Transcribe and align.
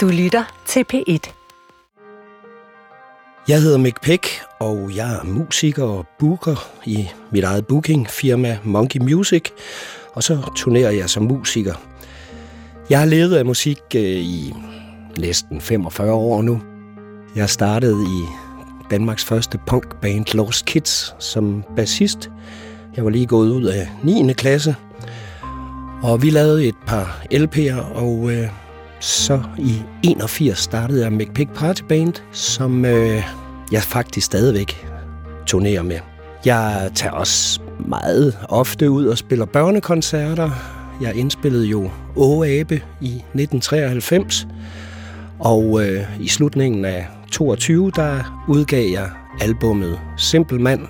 Du 0.00 0.08
lytter 0.08 0.62
til 0.66 0.84
P1. 0.92 1.32
Jeg 3.48 3.62
hedder 3.62 3.78
Mick 3.78 4.02
Peck, 4.02 4.26
og 4.60 4.96
jeg 4.96 5.14
er 5.14 5.24
musiker 5.24 5.84
og 5.84 6.06
booker 6.18 6.70
i 6.86 7.08
mit 7.30 7.44
eget 7.44 7.66
bookingfirma 7.66 8.58
Monkey 8.64 9.00
Music, 9.00 9.44
og 10.12 10.22
så 10.22 10.52
turnerer 10.56 10.90
jeg 10.90 11.10
som 11.10 11.22
musiker. 11.22 11.74
Jeg 12.90 12.98
har 12.98 13.06
levet 13.06 13.36
af 13.36 13.44
musik 13.44 13.78
øh, 13.94 14.02
i 14.02 14.54
næsten 15.18 15.60
45 15.60 16.12
år 16.12 16.42
nu. 16.42 16.60
Jeg 17.36 17.50
startede 17.50 18.02
i 18.02 18.24
Danmarks 18.90 19.24
første 19.24 19.58
punkband 19.66 20.34
Lost 20.34 20.64
Kids 20.66 21.14
som 21.18 21.64
bassist. 21.76 22.30
Jeg 22.96 23.04
var 23.04 23.10
lige 23.10 23.26
gået 23.26 23.50
ud 23.50 23.64
af 23.64 23.88
9. 24.04 24.32
klasse, 24.32 24.76
og 26.02 26.22
vi 26.22 26.30
lavede 26.30 26.68
et 26.68 26.76
par 26.86 27.22
LP'er, 27.32 27.96
og 27.96 28.32
øh, 28.32 28.48
så 29.00 29.42
i 29.58 29.82
81 30.02 30.58
startede 30.58 31.02
jeg 31.02 31.12
McPick 31.12 31.34
Pick 31.34 31.54
Party 31.54 31.82
Band, 31.82 32.14
som 32.32 32.84
øh, 32.84 33.22
jeg 33.72 33.82
faktisk 33.82 34.26
stadigvæk 34.26 34.86
turnerer 35.46 35.82
med. 35.82 35.98
Jeg 36.44 36.90
tager 36.94 37.12
også 37.12 37.60
meget 37.78 38.38
ofte 38.48 38.90
ud 38.90 39.06
og 39.06 39.18
spiller 39.18 39.44
børnekoncerter. 39.44 40.50
Jeg 41.02 41.14
indspillede 41.14 41.66
jo 41.66 41.90
Åabe 42.16 42.74
i 43.00 43.14
1993, 43.14 44.46
og 45.38 45.86
øh, 45.86 46.20
i 46.20 46.28
slutningen 46.28 46.84
af 46.84 47.06
22, 47.32 47.90
der 47.96 48.44
udgav 48.48 48.90
jeg 48.90 49.10
albummet 49.40 50.00
Simpel 50.18 50.60
Mand, 50.60 50.80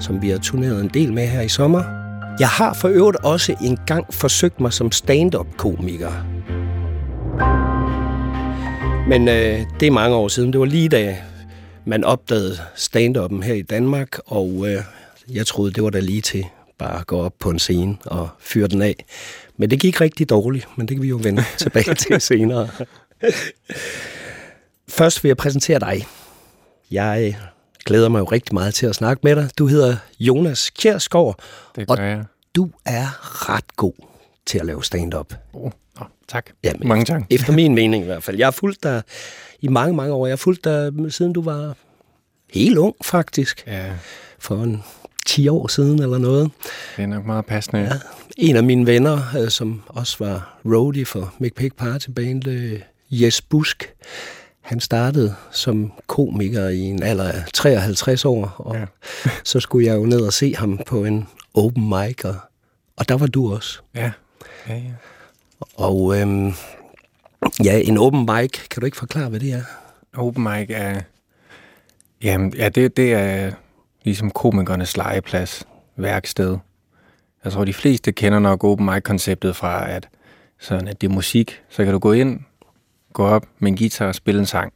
som 0.00 0.22
vi 0.22 0.28
har 0.28 0.38
turneret 0.38 0.80
en 0.80 0.90
del 0.94 1.12
med 1.12 1.26
her 1.26 1.40
i 1.40 1.48
sommer. 1.48 1.82
Jeg 2.40 2.48
har 2.48 2.74
for 2.74 2.88
øvrigt 2.88 3.16
også 3.24 3.54
engang 3.62 4.14
forsøgt 4.14 4.60
mig 4.60 4.72
som 4.72 4.92
stand-up-komiker. 4.92 6.12
Men 9.08 9.28
øh, 9.28 9.60
det 9.80 9.86
er 9.86 9.90
mange 9.90 10.16
år 10.16 10.28
siden. 10.28 10.52
Det 10.52 10.60
var 10.60 10.66
lige 10.66 10.88
da 10.88 11.16
man 11.84 12.04
opdagede 12.04 12.56
stand-up'en 12.76 13.42
her 13.42 13.54
i 13.54 13.62
Danmark, 13.62 14.18
og 14.26 14.64
øh, 14.68 14.82
jeg 15.30 15.46
troede, 15.46 15.72
det 15.72 15.82
var 15.84 15.90
da 15.90 16.00
lige 16.00 16.20
til 16.20 16.44
bare 16.78 17.00
at 17.00 17.06
gå 17.06 17.18
op 17.20 17.32
på 17.38 17.50
en 17.50 17.58
scene 17.58 17.96
og 18.04 18.28
fyre 18.40 18.66
den 18.68 18.82
af. 18.82 19.04
Men 19.56 19.70
det 19.70 19.80
gik 19.80 20.00
rigtig 20.00 20.28
dårligt, 20.30 20.68
men 20.76 20.88
det 20.88 20.96
kan 20.96 21.02
vi 21.02 21.08
jo 21.08 21.20
vende 21.22 21.44
tilbage 21.58 21.94
til 21.94 22.20
senere. 22.20 22.68
Først 24.88 25.24
vil 25.24 25.28
jeg 25.28 25.36
præsentere 25.36 25.78
dig. 25.80 26.06
Jeg 26.90 27.38
glæder 27.84 28.08
mig 28.08 28.18
jo 28.18 28.24
rigtig 28.24 28.54
meget 28.54 28.74
til 28.74 28.86
at 28.86 28.94
snakke 28.94 29.20
med 29.24 29.36
dig. 29.36 29.50
Du 29.58 29.66
hedder 29.66 29.96
Jonas 30.20 30.70
Kjærsgaard, 30.70 31.38
Det 31.76 31.90
og 31.90 31.98
jeg. 31.98 32.24
du 32.56 32.70
er 32.86 33.06
ret 33.50 33.76
god 33.76 33.92
til 34.46 34.58
at 34.58 34.66
lave 34.66 34.84
stand-up. 34.84 35.34
Oh, 35.52 35.70
oh, 36.00 36.06
tak. 36.28 36.50
Jamen, 36.64 36.88
Mange 36.88 37.04
tak. 37.04 37.22
Efter 37.30 37.52
min 37.52 37.74
mening 37.74 38.02
i 38.02 38.06
hvert 38.06 38.22
fald. 38.22 38.36
Jeg 38.38 38.46
har 38.46 38.50
fulgt 38.50 38.82
dig 38.82 39.02
i 39.60 39.68
mange, 39.68 39.96
mange 39.96 40.12
år. 40.12 40.26
Jeg 40.26 40.32
har 40.32 40.36
fulgt 40.36 40.64
dig, 40.64 40.92
siden 41.08 41.32
du 41.32 41.42
var 41.42 41.76
helt 42.54 42.78
ung, 42.78 42.94
faktisk. 43.04 43.64
Ja, 43.66 43.92
For 44.38 44.62
en 44.62 44.82
10 45.26 45.48
år 45.48 45.66
siden 45.68 46.02
eller 46.02 46.18
noget. 46.18 46.50
det 46.96 47.02
er 47.02 47.06
nok 47.06 47.26
meget 47.26 47.46
passende. 47.46 47.82
Ja. 47.82 47.90
En 48.36 48.56
af 48.56 48.64
mine 48.64 48.86
venner, 48.86 49.18
øh, 49.38 49.48
som 49.50 49.82
også 49.86 50.16
var 50.24 50.58
roadie 50.64 51.04
for 51.06 51.34
Mick 51.38 51.54
Pick 51.56 51.76
Party 51.76 52.08
Band, 52.10 52.48
øh, 52.48 52.80
Jes 53.10 53.42
Busk, 53.42 53.92
han 54.60 54.80
startede 54.80 55.34
som 55.50 55.92
komiker 56.06 56.68
i 56.68 56.78
en 56.80 57.02
alder 57.02 57.32
af 57.32 57.44
53 57.54 58.24
år, 58.24 58.54
og 58.58 58.76
Ja. 58.76 58.84
så 59.44 59.60
skulle 59.60 59.86
jeg 59.86 59.96
jo 59.96 60.04
ned 60.06 60.20
og 60.20 60.32
se 60.32 60.54
ham 60.56 60.80
på 60.86 61.04
en 61.04 61.28
open 61.54 61.88
mic, 61.88 62.24
og, 62.24 62.36
og 62.96 63.08
der 63.08 63.16
var 63.16 63.26
du 63.26 63.54
også. 63.54 63.78
Ja. 63.94 64.12
ja, 64.68 64.74
ja. 64.74 64.80
Og 65.74 66.20
øhm, 66.20 66.52
ja, 67.64 67.80
en 67.80 67.98
open 67.98 68.20
mic, 68.20 68.68
kan 68.70 68.80
du 68.80 68.84
ikke 68.84 68.96
forklare, 68.96 69.28
hvad 69.28 69.40
det 69.40 69.52
er? 69.52 69.62
Open 70.16 70.42
mic 70.42 70.66
er... 70.70 71.00
Jamen, 72.22 72.54
ja, 72.56 72.68
det, 72.68 72.96
det 72.96 73.14
er 73.14 73.52
ligesom 74.04 74.30
komikernes 74.30 74.96
legeplads, 74.96 75.64
værksted. 75.96 76.58
Jeg 77.44 77.52
tror, 77.52 77.64
de 77.64 77.72
fleste 77.74 78.12
kender 78.12 78.38
nok 78.38 78.64
open 78.64 78.86
mic-konceptet 78.86 79.56
fra, 79.56 79.90
at, 79.90 80.08
sådan, 80.60 80.88
at 80.88 81.00
det 81.00 81.08
er 81.08 81.12
musik. 81.14 81.60
Så 81.68 81.84
kan 81.84 81.92
du 81.92 81.98
gå 81.98 82.12
ind, 82.12 82.40
gå 83.12 83.26
op 83.26 83.46
med 83.58 83.70
en 83.70 83.76
guitar 83.76 84.06
og 84.06 84.14
spille 84.14 84.38
en 84.40 84.46
sang. 84.46 84.72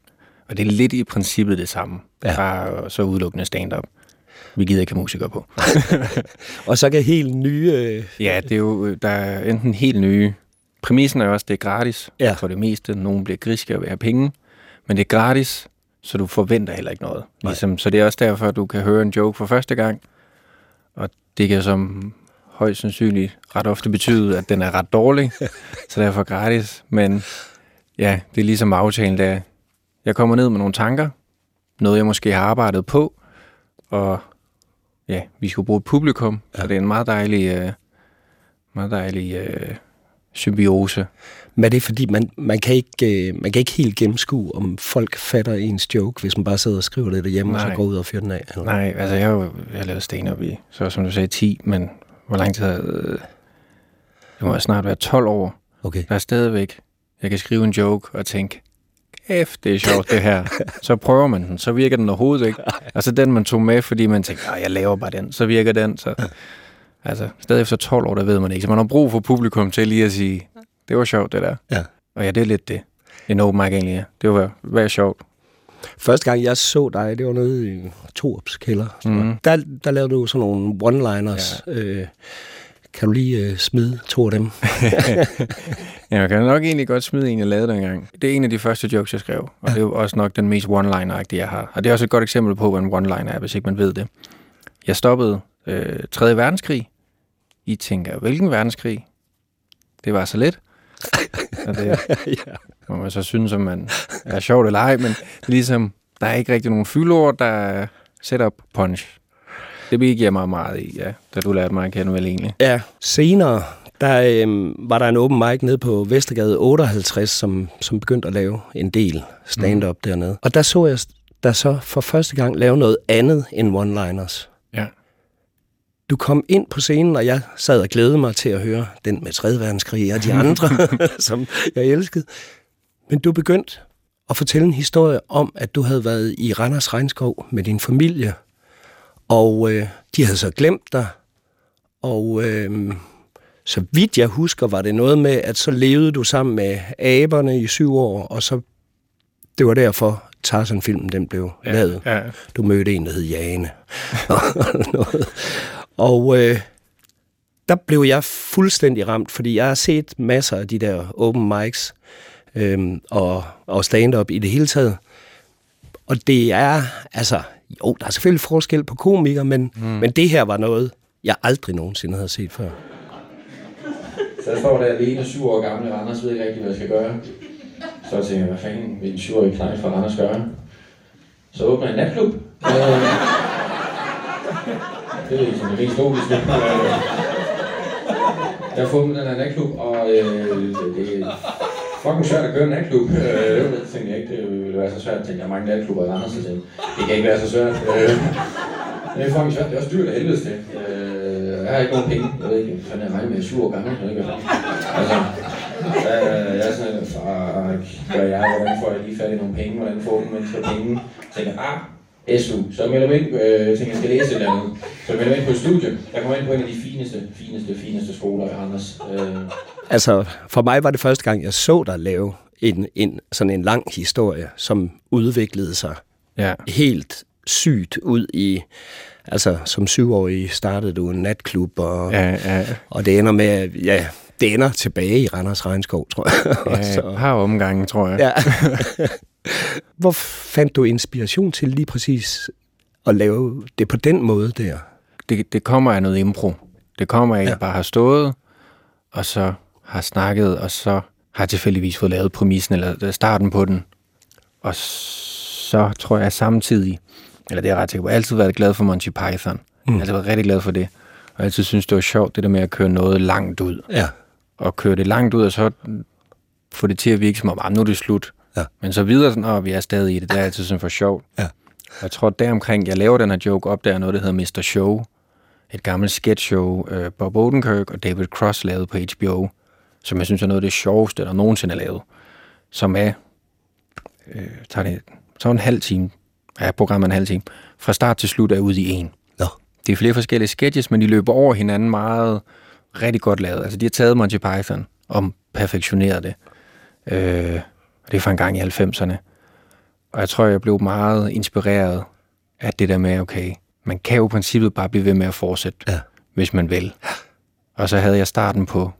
Og 0.48 0.56
det 0.56 0.66
er 0.66 0.70
lidt 0.70 0.92
i 0.92 1.04
princippet 1.04 1.58
det 1.58 1.68
samme. 1.68 2.00
Ja. 2.24 2.36
Bare 2.36 2.90
så 2.90 3.02
udelukkende 3.02 3.44
stand-up. 3.44 3.84
Vi 4.56 4.64
gider 4.64 4.80
ikke 4.80 4.92
have 4.92 5.00
musikere 5.00 5.30
på. 5.30 5.44
Og 6.66 6.78
så 6.78 6.90
kan 6.90 7.02
helt 7.02 7.34
nye... 7.34 7.72
Øh, 7.72 8.04
Ja, 8.20 8.40
det 8.42 8.52
er 8.52 8.56
jo, 8.56 8.94
der 8.94 9.08
er 9.08 9.44
enten 9.50 9.74
helt 9.74 10.00
nye. 10.00 10.32
Præmissen 10.82 11.20
er 11.20 11.28
også, 11.28 11.44
at 11.44 11.48
det 11.48 11.54
er 11.54 11.58
gratis 11.58 12.10
Ja. 12.20 12.32
for 12.32 12.48
det 12.48 12.58
meste. 12.58 12.94
Nogen 12.94 13.24
bliver 13.24 13.36
griske 13.36 13.74
og 13.74 13.80
vil 13.80 13.88
have 13.88 13.96
penge. 13.96 14.32
Men 14.86 14.96
det 14.96 15.00
er 15.00 15.18
gratis, 15.18 15.68
så 16.02 16.18
du 16.18 16.26
forventer 16.26 16.72
heller 16.74 16.90
ikke 16.90 17.02
noget. 17.02 17.24
Ligesom, 17.42 17.78
så 17.78 17.90
det 17.90 18.00
er 18.00 18.04
også 18.04 18.16
derfor, 18.20 18.46
at 18.46 18.56
du 18.56 18.66
kan 18.66 18.80
høre 18.82 19.02
en 19.02 19.10
joke 19.10 19.36
for 19.36 19.46
første 19.46 19.74
gang. 19.74 20.00
Og 20.94 21.10
det 21.38 21.48
kan 21.48 21.62
som 21.62 22.12
højst 22.46 22.80
sandsynligt 22.80 23.38
ret 23.56 23.66
ofte 23.66 23.90
betyde, 23.90 24.38
at 24.38 24.48
den 24.48 24.62
er 24.62 24.74
ret 24.74 24.92
dårlig. 24.92 25.30
så 25.90 26.00
derfor 26.00 26.22
gratis. 26.22 26.84
Men 26.88 27.22
ja, 27.98 28.20
det 28.34 28.40
er 28.40 28.44
ligesom 28.44 28.72
aftalen, 28.72 29.18
der 29.18 29.40
jeg 30.04 30.14
kommer 30.16 30.36
ned 30.36 30.48
med 30.50 30.58
nogle 30.58 30.72
tanker. 30.72 31.10
Noget, 31.80 31.96
jeg 31.96 32.06
måske 32.06 32.32
har 32.32 32.40
arbejdet 32.42 32.86
på. 32.86 33.14
Og 33.90 34.18
ja, 35.08 35.22
vi 35.40 35.48
skulle 35.48 35.66
bruge 35.66 35.78
et 35.78 35.84
publikum. 35.84 36.40
Ja. 36.56 36.60
Så 36.60 36.66
det 36.66 36.74
er 36.74 36.80
en 36.80 36.86
meget 36.86 37.06
dejlig, 37.06 37.46
øh, 37.56 37.72
meget 38.72 38.90
dejlig 38.90 39.34
øh, 39.34 39.74
symbiose. 40.38 41.06
men 41.54 41.70
det 41.72 41.76
er 41.76 41.80
fordi, 41.80 42.06
man, 42.06 42.30
man, 42.36 42.58
kan 42.58 42.74
ikke, 42.74 43.28
øh, 43.28 43.42
man 43.42 43.52
kan 43.52 43.60
ikke 43.60 43.72
helt 43.72 43.96
gennemskue, 43.96 44.54
om 44.54 44.78
folk 44.78 45.16
fatter 45.16 45.54
ens 45.54 45.94
joke, 45.94 46.20
hvis 46.20 46.36
man 46.36 46.44
bare 46.44 46.58
sidder 46.58 46.76
og 46.76 46.84
skriver 46.84 47.10
det 47.10 47.24
derhjemme, 47.24 47.54
og 47.54 47.60
så 47.60 47.66
Nej. 47.66 47.76
går 47.76 47.82
ud 47.82 47.96
og 47.96 48.06
fyrer 48.06 48.22
den 48.22 48.30
af. 48.30 48.44
Eller? 48.50 48.64
Nej, 48.64 48.94
altså 48.98 49.14
jeg 49.16 49.26
har 49.26 49.32
jo 49.32 49.42
jeg 49.42 49.78
har 49.78 49.84
lavet 49.84 50.02
stand-up 50.02 50.42
i, 50.42 50.58
så 50.70 50.90
som 50.90 51.04
du 51.04 51.10
sagde, 51.10 51.26
10, 51.26 51.60
men 51.64 51.90
hvor 52.28 52.36
lang 52.36 52.54
tid 52.54 52.64
har 52.64 52.80
øh, 52.82 53.18
det 54.38 54.46
må 54.46 54.58
snart 54.58 54.84
være 54.84 54.94
12 54.94 55.26
år. 55.26 55.54
Okay. 55.82 56.04
Der 56.08 56.14
er 56.14 56.18
stadigvæk, 56.18 56.80
jeg 57.22 57.30
kan 57.30 57.38
skrive 57.38 57.64
en 57.64 57.70
joke 57.70 58.08
og 58.12 58.26
tænke, 58.26 58.62
kæft, 59.28 59.64
det 59.64 59.74
er 59.74 59.78
sjovt 59.78 60.10
det 60.10 60.20
her. 60.22 60.44
Så 60.82 60.96
prøver 60.96 61.26
man 61.26 61.42
den, 61.48 61.58
så 61.58 61.72
virker 61.72 61.96
den 61.96 62.08
overhovedet 62.08 62.46
ikke. 62.46 62.62
Altså 62.94 63.10
den, 63.10 63.32
man 63.32 63.44
tog 63.44 63.62
med, 63.62 63.82
fordi 63.82 64.06
man 64.06 64.22
tænkte, 64.22 64.46
nej, 64.46 64.60
jeg 64.62 64.70
laver 64.70 64.96
bare 64.96 65.10
den, 65.10 65.32
så 65.32 65.46
virker 65.46 65.72
den. 65.72 65.98
Så, 65.98 66.14
altså, 67.04 67.28
stadig 67.40 67.62
efter 67.62 67.76
12 67.76 68.06
år, 68.06 68.14
der 68.14 68.24
ved 68.24 68.40
man 68.40 68.52
ikke. 68.52 68.62
Så 68.62 68.68
man 68.68 68.78
har 68.78 68.84
brug 68.84 69.10
for 69.10 69.20
publikum 69.20 69.70
til 69.70 69.88
lige 69.88 70.04
at 70.04 70.12
sige, 70.12 70.48
det 70.88 70.96
var 70.98 71.04
sjovt 71.04 71.32
det 71.32 71.42
der. 71.42 71.56
Ja. 71.70 71.82
Og 72.16 72.24
ja, 72.24 72.30
det 72.30 72.40
er 72.40 72.44
lidt 72.44 72.68
det. 72.68 72.80
En 73.28 73.40
open 73.40 73.60
mic 73.60 73.66
egentlig, 73.72 73.94
ja. 73.94 74.04
Det 74.22 74.30
var, 74.30 74.50
hvad 74.62 74.84
er 74.84 74.88
sjovt? 74.88 75.22
Første 75.98 76.30
gang, 76.30 76.42
jeg 76.42 76.56
så 76.56 76.88
dig, 76.88 77.18
det 77.18 77.26
var 77.26 77.32
nede 77.32 77.68
i 77.68 77.80
Torps 78.14 78.56
kælder. 78.56 78.86
Mhm. 79.04 79.34
Der, 79.44 79.62
der 79.84 79.90
lavede 79.90 80.10
du 80.10 80.26
sådan 80.26 80.40
nogle 80.40 80.74
one-liners. 80.82 81.62
Ja. 81.66 81.72
Øh, 81.72 82.06
kan 82.92 83.06
du 83.08 83.12
lige 83.12 83.38
øh, 83.38 83.56
smide 83.56 83.98
to 84.08 84.24
af 84.24 84.30
dem? 84.30 84.50
Ja, 86.10 86.20
jeg 86.20 86.28
kan 86.28 86.42
nok 86.42 86.64
egentlig 86.64 86.86
godt 86.86 87.04
smide 87.04 87.30
en, 87.30 87.38
jeg 87.38 87.46
lavede 87.46 87.72
dengang. 87.72 88.08
Det 88.22 88.30
er 88.30 88.36
en 88.36 88.44
af 88.44 88.50
de 88.50 88.58
første 88.58 88.88
jokes, 88.92 89.12
jeg 89.12 89.20
skrev, 89.20 89.48
og 89.60 89.68
det 89.68 89.76
er 89.76 89.80
jo 89.80 89.92
også 89.92 90.16
nok 90.16 90.36
den 90.36 90.48
mest 90.48 90.66
one-liner-agtige, 90.68 91.38
jeg 91.38 91.48
har. 91.48 91.70
Og 91.74 91.84
det 91.84 91.90
er 91.90 91.92
også 91.92 92.04
et 92.04 92.10
godt 92.10 92.22
eksempel 92.22 92.56
på, 92.56 92.70
hvad 92.70 92.80
en 92.80 92.94
one-liner 92.94 93.32
er, 93.34 93.38
hvis 93.38 93.54
ikke 93.54 93.66
man 93.66 93.78
ved 93.78 93.92
det. 93.92 94.06
Jeg 94.86 94.96
stoppede 94.96 95.40
øh, 95.68 96.00
3. 96.10 96.36
verdenskrig. 96.36 96.88
I 97.66 97.76
tænker, 97.76 98.18
hvilken 98.18 98.50
verdenskrig? 98.50 99.06
Det 100.04 100.14
var 100.14 100.24
så 100.24 100.38
lidt. 100.38 100.60
Og 101.66 101.76
det 101.76 101.86
ja. 102.46 102.52
må 102.88 102.96
man 102.96 103.10
så 103.10 103.22
synes, 103.22 103.52
om 103.52 103.60
man 103.60 103.88
er 104.24 104.40
sjovt 104.40 104.66
eller 104.66 104.80
ej, 104.80 104.96
men 104.96 105.12
ligesom, 105.46 105.92
der 106.20 106.26
er 106.26 106.34
ikke 106.34 106.52
rigtig 106.52 106.70
nogen 106.70 106.86
fyldord, 106.86 107.38
der 107.38 107.44
er 107.44 107.86
setup 108.22 108.54
punch. 108.74 109.18
Det 109.90 109.98
begik 109.98 110.20
jeg 110.20 110.32
mig 110.32 110.48
meget 110.48 110.80
i, 110.80 110.96
ja, 110.98 111.12
da 111.34 111.40
du 111.40 111.52
lærte 111.52 111.74
mig 111.74 111.86
at 111.86 111.92
kende 111.92 112.12
vel 112.12 112.26
egentlig. 112.26 112.54
Ja, 112.60 112.80
senere, 113.00 113.62
der 114.00 114.22
øh, 114.22 114.74
var 114.90 114.98
der 114.98 115.08
en 115.08 115.16
open 115.16 115.38
mic 115.38 115.62
nede 115.62 115.78
på 115.78 116.06
Vestergade 116.08 116.58
58, 116.58 117.30
som, 117.30 117.68
som 117.80 118.00
begyndte 118.00 118.28
at 118.28 118.34
lave 118.34 118.60
en 118.74 118.90
del 118.90 119.22
stand-up 119.46 119.96
mm. 119.96 120.10
dernede. 120.10 120.38
Og 120.42 120.54
der 120.54 120.62
så 120.62 120.86
jeg 120.86 120.98
der 121.42 121.52
så 121.52 121.78
for 121.82 122.00
første 122.00 122.36
gang 122.36 122.56
lave 122.56 122.76
noget 122.76 122.96
andet 123.08 123.44
end 123.52 123.76
one-liners. 123.76 124.48
Du 126.10 126.16
kom 126.16 126.44
ind 126.48 126.66
på 126.70 126.80
scenen, 126.80 127.16
og 127.16 127.26
jeg 127.26 127.40
sad 127.56 127.80
og 127.80 127.88
glædede 127.88 128.18
mig 128.18 128.36
til 128.36 128.48
at 128.48 128.60
høre 128.60 128.86
den 129.04 129.18
med 129.22 129.32
3. 129.32 129.48
verdenskrig 129.48 130.14
og 130.14 130.24
de 130.24 130.32
andre, 130.32 130.68
som 131.18 131.46
jeg 131.74 131.84
elskede. 131.84 132.24
Men 133.10 133.18
du 133.18 133.32
begyndte 133.32 133.78
at 134.30 134.36
fortælle 134.36 134.64
en 134.66 134.74
historie 134.74 135.20
om, 135.28 135.52
at 135.54 135.74
du 135.74 135.82
havde 135.82 136.04
været 136.04 136.34
i 136.38 136.52
Randers 136.52 136.94
Regnskov 136.94 137.46
med 137.50 137.64
din 137.64 137.80
familie, 137.80 138.34
og 139.28 139.72
øh, 139.72 139.86
de 140.16 140.24
havde 140.24 140.38
så 140.38 140.50
glemt 140.50 140.92
dig, 140.92 141.06
og 142.02 142.44
øh, 142.44 142.94
så 143.64 143.84
vidt 143.92 144.18
jeg 144.18 144.26
husker, 144.26 144.66
var 144.66 144.82
det 144.82 144.94
noget 144.94 145.18
med, 145.18 145.40
at 145.44 145.56
så 145.56 145.70
levede 145.70 146.12
du 146.12 146.24
sammen 146.24 146.56
med 146.56 146.78
aberne 146.98 147.60
i 147.60 147.66
syv 147.66 147.96
år, 147.96 148.22
og 148.22 148.42
så 148.42 148.60
det 149.58 149.66
var 149.66 149.74
derfor 149.74 150.24
Tarzan-filmen 150.42 151.08
den 151.08 151.28
blev 151.28 151.50
ja, 151.64 151.72
lavet. 151.72 152.02
Ja. 152.06 152.20
Du 152.56 152.62
mødte 152.62 152.94
en, 152.94 153.06
der 153.06 153.12
hed 153.12 153.22
Jane. 153.22 153.70
og, 154.28 154.40
noget. 154.92 155.28
Og 155.98 156.38
øh, 156.38 156.60
der 157.68 157.74
blev 157.74 158.02
jeg 158.02 158.24
fuldstændig 158.24 159.08
ramt, 159.08 159.30
fordi 159.30 159.56
jeg 159.56 159.66
har 159.66 159.74
set 159.74 160.14
masser 160.18 160.56
af 160.56 160.68
de 160.68 160.78
der 160.78 161.04
open 161.16 161.48
mics, 161.48 161.94
øhm, 162.54 163.00
og, 163.10 163.44
og 163.66 163.84
stand-up 163.84 164.30
i 164.30 164.38
det 164.38 164.50
hele 164.50 164.66
taget. 164.66 164.96
Og 166.06 166.26
det 166.26 166.52
er, 166.52 166.82
altså, 167.12 167.40
jo, 167.84 167.96
der 168.00 168.06
er 168.06 168.10
selvfølgelig 168.10 168.40
forskel 168.40 168.84
på 168.84 168.94
komikere, 168.94 169.44
men, 169.44 169.70
mm. 169.76 169.82
men 169.82 170.10
det 170.10 170.28
her 170.28 170.42
var 170.42 170.56
noget, 170.56 170.90
jeg 171.24 171.34
aldrig 171.42 171.74
nogensinde 171.74 172.14
havde 172.14 172.28
set 172.28 172.52
før. 172.52 172.68
Så 174.44 174.50
jeg 174.50 174.58
står 174.58 174.78
der 174.78 174.84
alene, 174.84 175.24
syv 175.24 175.48
år 175.48 175.60
gammel, 175.60 175.92
og 175.92 175.98
Randers 175.98 176.22
ved 176.22 176.30
ikke 176.30 176.44
rigtig, 176.44 176.62
hvad 176.62 176.70
jeg 176.70 176.76
skal 176.76 176.88
gøre. 176.88 177.16
Så 178.10 178.16
jeg 178.16 178.24
tænker 178.24 178.46
hvad 178.46 178.58
fanden 178.58 178.98
vil 179.00 179.12
en 179.12 179.18
syvårig 179.18 179.52
knægt 179.52 179.80
fra 179.80 179.88
Randers 179.88 180.16
gøre? 180.16 180.48
Så 181.50 181.64
åbner 181.64 181.86
jeg 181.86 181.98
en 181.98 182.04
natklub. 182.04 182.34
Øh, 184.68 184.97
det 185.30 185.40
er 185.40 185.44
det 185.44 185.78
mest 185.78 185.98
logiske. 185.98 186.34
Jeg 188.76 188.86
har 188.86 188.90
fundet 188.90 189.16
den 189.16 189.26
her 189.26 189.36
natklub, 189.36 189.78
og 189.78 190.10
øh, 190.10 190.58
det 190.96 191.22
er 191.22 191.30
fucking 192.02 192.26
svært 192.26 192.44
at 192.44 192.54
køre 192.54 192.64
en 192.64 192.70
natklub. 192.70 193.10
Øh, 193.10 193.72
det 193.72 193.82
tænkte 193.92 194.10
jeg 194.10 194.18
ikke, 194.20 194.36
det 194.36 194.64
ville 194.64 194.78
være 194.78 194.90
så 194.90 195.00
svært. 195.00 195.16
Jeg 195.18 195.26
tænkte, 195.26 195.40
jeg 195.42 195.48
har 195.48 195.54
mange 195.54 195.66
natklubber 195.76 196.04
i 196.04 196.08
Randers, 196.08 196.32
så 196.32 196.42
tænkte, 196.46 196.62
det 196.98 197.06
kan 197.06 197.16
ikke 197.16 197.28
være 197.28 197.40
så 197.40 197.50
svært. 197.50 197.74
Øh, 197.94 198.10
det 199.16 199.26
er 199.26 199.30
fucking 199.34 199.52
svært, 199.52 199.66
det 199.70 199.74
er 199.74 199.80
også 199.82 199.90
dyrt 199.92 200.08
af 200.08 200.14
helvedes 200.14 200.42
til. 200.42 200.52
Øh, 200.52 201.64
jeg 201.64 201.72
har 201.72 201.78
ikke 201.78 201.92
nogen 201.92 202.08
penge. 202.10 202.26
Jeg 202.42 202.50
ved 202.50 202.58
ikke, 202.58 202.78
fanden 202.88 203.06
jeg 203.06 203.14
regner 203.14 203.30
med, 203.30 203.42
7 203.42 203.64
år 203.64 203.70
gammel. 203.70 203.90
Jeg 203.90 204.00
ved 204.02 204.10
ikke, 204.10 204.24
Altså, 204.98 205.16
øh, 206.12 206.58
jeg 206.58 206.68
er 206.70 206.74
sådan 206.80 207.06
fuck, 207.12 208.14
gør 208.14 208.22
jeg, 208.34 208.44
hvordan 208.58 208.76
får 208.82 208.90
jeg 208.92 209.00
lige 209.06 209.18
fat 209.20 209.32
i 209.32 209.36
nogle 209.36 209.54
penge, 209.54 209.72
hvordan 209.78 210.00
får 210.00 210.12
unge 210.18 210.30
mennesker 210.34 210.58
penge? 210.72 211.00
Jeg 211.36 211.44
tænker, 211.44 211.52
ah, 211.68 211.78
SU. 212.40 212.56
Så 212.76 212.82
melder 212.90 213.08
mig 213.08 213.16
ind, 213.20 213.28
øh, 213.42 213.68
jeg 213.68 213.78
tænker, 213.78 213.92
jeg 213.92 214.02
skal 214.02 214.10
læse 214.10 214.30
et 214.30 214.34
eller 214.34 214.52
andet. 214.52 214.70
Så 215.08 215.14
jeg 215.14 215.16
melder 215.16 215.28
mig 215.30 215.36
ind 215.38 215.46
på 215.46 215.50
et 215.52 215.58
studie. 215.58 215.98
Jeg 216.14 216.22
kommer 216.22 216.36
ind 216.36 216.46
på 216.46 216.52
en 216.52 216.60
af 216.62 216.68
de 216.68 216.74
fineste, 216.82 217.28
fineste, 217.34 217.74
fineste 217.78 218.16
skoler 218.16 218.46
i 218.46 218.54
Randers. 218.54 219.00
Øh, 219.12 219.36
Altså, 219.90 220.24
for 220.48 220.62
mig 220.62 220.84
var 220.84 220.90
det 220.90 221.00
første 221.00 221.24
gang, 221.24 221.42
jeg 221.42 221.54
så 221.54 221.82
dig 221.86 221.98
lave 221.98 222.34
en, 222.60 222.86
en, 222.94 223.20
sådan 223.32 223.50
en 223.50 223.62
lang 223.62 223.82
historie, 223.94 224.48
som 224.56 224.90
udviklede 225.10 225.74
sig 225.74 225.94
Ja. 226.38 226.54
helt 226.68 227.24
sygt 227.46 227.96
ud 228.02 228.26
i... 228.34 228.60
Altså, 229.24 229.58
som 229.64 229.86
syvårig 229.86 230.50
startede 230.50 230.92
du 230.92 231.10
en 231.10 231.22
natklub, 231.22 231.78
og, 231.78 232.12
Ja, 232.12 232.30
ja, 232.44 232.66
og 232.90 233.06
det 233.06 233.18
ender 233.18 233.32
med, 233.32 233.68
ja, 233.68 234.06
det 234.40 234.54
ender 234.54 234.70
tilbage 234.70 235.20
i 235.20 235.26
Randers 235.26 235.66
Regnskov, 235.66 236.08
tror 236.08 236.28
jeg. 236.46 236.56
Ja, 236.66 236.82
så- 236.94 237.00
et 237.10 237.16
par 237.16 237.32
omgange, 237.32 237.86
tror 237.86 238.08
jeg. 238.08 238.18
Ja. 238.98 239.06
Hvor 239.96 240.10
fandt 240.10 240.76
du 240.76 240.84
inspiration 240.84 241.52
til 241.52 241.68
lige 241.68 241.86
præcis 241.86 242.50
at 243.06 243.14
lave 243.14 243.64
det 243.78 243.88
på 243.88 243.96
den 243.96 244.22
måde 244.22 244.52
der? 244.56 244.78
Det, 245.28 245.52
det 245.52 245.64
kommer 245.64 245.92
af 245.92 246.02
noget 246.02 246.18
impro. 246.18 246.54
Det 246.98 247.08
kommer 247.08 247.36
af, 247.36 247.40
at 247.40 247.44
Ja. 247.44 247.50
jeg 247.50 247.58
bare 247.58 247.72
har 247.72 247.82
stået, 247.82 248.34
og 249.12 249.24
så 249.24 249.52
har 249.84 250.00
snakket, 250.00 250.58
og 250.58 250.70
så 250.70 250.90
har 251.32 251.44
jeg 251.44 251.48
tilfældigvis 251.48 251.96
fået 251.98 252.10
lavet 252.10 252.32
præmissen, 252.32 252.74
eller 252.74 253.10
starten 253.10 253.50
på 253.50 253.64
den. 253.64 253.84
Og 254.60 254.74
så 254.74 255.90
tror 255.98 256.18
jeg 256.18 256.32
samtidig, 256.32 256.98
eller 257.50 257.62
det 257.62 257.70
er 257.70 257.74
jeg 257.74 257.82
ret 257.82 257.90
sikker 257.90 258.02
på, 258.02 258.08
jeg 258.08 258.12
har 258.14 258.16
altid 258.16 258.36
været 258.36 258.54
glad 258.56 258.74
for 258.74 258.84
Monty 258.84 259.08
Python. 259.08 259.60
Mm. 259.86 259.92
Jeg 259.92 259.94
har 259.94 260.00
altid 260.00 260.12
været 260.12 260.26
rigtig 260.26 260.44
glad 260.44 260.60
for 260.60 260.70
det. 260.70 260.88
Og 261.26 261.34
jeg 261.38 261.44
altid 261.44 261.64
synes, 261.64 261.86
det 261.86 261.94
var 261.96 262.00
sjovt, 262.02 262.36
det 262.36 262.42
der 262.44 262.48
med 262.50 262.60
at 262.60 262.70
køre 262.70 262.88
noget 262.88 263.20
langt 263.20 263.60
ud. 263.60 263.82
Ja. 263.90 264.08
Og 264.58 264.76
køre 264.76 264.94
det 264.96 265.06
langt 265.06 265.34
ud, 265.34 265.42
og 265.42 265.52
så 265.52 265.70
få 266.74 266.86
det 266.86 266.98
til 266.98 267.10
at 267.10 267.20
virke 267.20 267.38
som 267.38 267.48
om, 267.48 267.58
"Ah, 267.62 267.72
nu 267.72 267.80
er 267.80 267.84
det 267.84 267.96
slut. 267.96 268.32
Ja. 268.56 268.64
Men 268.82 268.92
så 268.92 269.02
videre, 269.02 269.30
sådan, 269.30 269.44
og 269.44 269.64
vi 269.64 269.70
er 269.72 269.80
stadig 269.80 270.16
i 270.16 270.18
det, 270.18 270.30
det 270.30 270.38
er 270.38 270.42
altid 270.44 270.64
sådan 270.64 270.80
for 270.80 270.88
sjovt. 270.88 271.24
Ja. 271.38 271.48
Jeg 272.02 272.10
tror 272.10 272.30
deromkring, 272.30 272.86
jeg 272.88 272.96
laver 272.98 273.18
den 273.18 273.30
her 273.30 273.38
joke 273.46 273.70
op, 273.70 273.84
der 273.84 273.94
er 273.94 273.98
noget, 273.98 274.14
der 274.14 274.20
hedder 274.20 274.32
Mr. 274.32 274.62
Show. 274.62 275.04
Et 275.74 275.82
gammelt 275.82 276.12
sketchshow, 276.12 276.88
øh, 276.88 277.12
Bob 277.12 277.36
Odenkirk 277.36 277.90
og 277.90 278.02
David 278.02 278.26
Cross 278.26 278.64
lavede 278.64 278.86
på 278.86 278.98
HBO, 278.98 279.48
som 280.04 280.18
jeg 280.18 280.26
synes 280.26 280.42
er 280.42 280.46
noget 280.46 280.58
af 280.58 280.62
det 280.62 280.72
sjoveste, 280.72 281.24
der 281.24 281.32
nogensinde 281.32 281.74
er 281.74 281.78
lavet. 281.78 282.02
Som 282.70 282.96
er, 282.96 283.12
øh, 284.34 284.48
tager 284.68 284.88
det, 284.88 285.00
så 285.38 285.50
en 285.50 285.58
halv 285.58 285.80
time, 285.80 286.10
ja, 286.60 286.70
programmet 286.70 287.06
er 287.06 287.08
en 287.08 287.14
halv 287.14 287.26
time. 287.26 287.42
Fra 287.78 287.92
start 287.92 288.16
til 288.16 288.28
slut 288.28 288.52
er 288.52 288.58
ude 288.58 288.80
i 288.80 288.90
en. 288.90 289.10
Nå. 289.38 289.46
Det 289.86 289.92
er 289.92 289.96
flere 289.96 290.14
forskellige 290.14 290.48
sketches, 290.48 290.90
men 290.90 291.00
de 291.00 291.06
løber 291.06 291.32
over 291.32 291.54
hinanden 291.54 291.90
meget 291.90 292.40
rigtig 293.02 293.20
godt 293.20 293.40
lavet. 293.40 293.62
Altså, 293.62 293.78
de 293.78 293.84
har 293.84 293.90
taget 293.90 294.16
Monty 294.16 294.36
Python 294.36 294.86
og 295.08 295.32
perfektioneret 295.52 296.22
det. 296.22 296.34
Øh, 297.06 297.60
og 298.04 298.12
det 298.12 298.16
er 298.16 298.20
fra 298.20 298.30
en 298.30 298.36
gang 298.36 298.58
i 298.58 298.60
90'erne. 298.60 299.16
Og 300.12 300.20
jeg 300.20 300.28
tror, 300.28 300.44
jeg 300.44 300.60
blev 300.60 300.82
meget 300.82 301.30
inspireret 301.30 302.04
af 302.60 302.72
det 302.72 302.88
der 302.88 302.98
med, 302.98 303.20
okay, 303.20 303.52
man 303.88 303.98
kan 303.98 304.16
jo 304.16 304.26
i 304.26 304.28
princippet 304.28 304.74
bare 304.74 304.88
blive 304.88 305.04
ved 305.04 305.14
med 305.14 305.26
at 305.26 305.34
fortsætte, 305.34 305.78
Ja. 305.88 305.98
hvis 306.34 306.52
man 306.54 306.70
vil. 306.70 306.92
Og 307.76 307.88
så 307.88 307.96
havde 307.98 308.16
jeg 308.18 308.26
starten 308.26 308.66
på, 308.66 308.90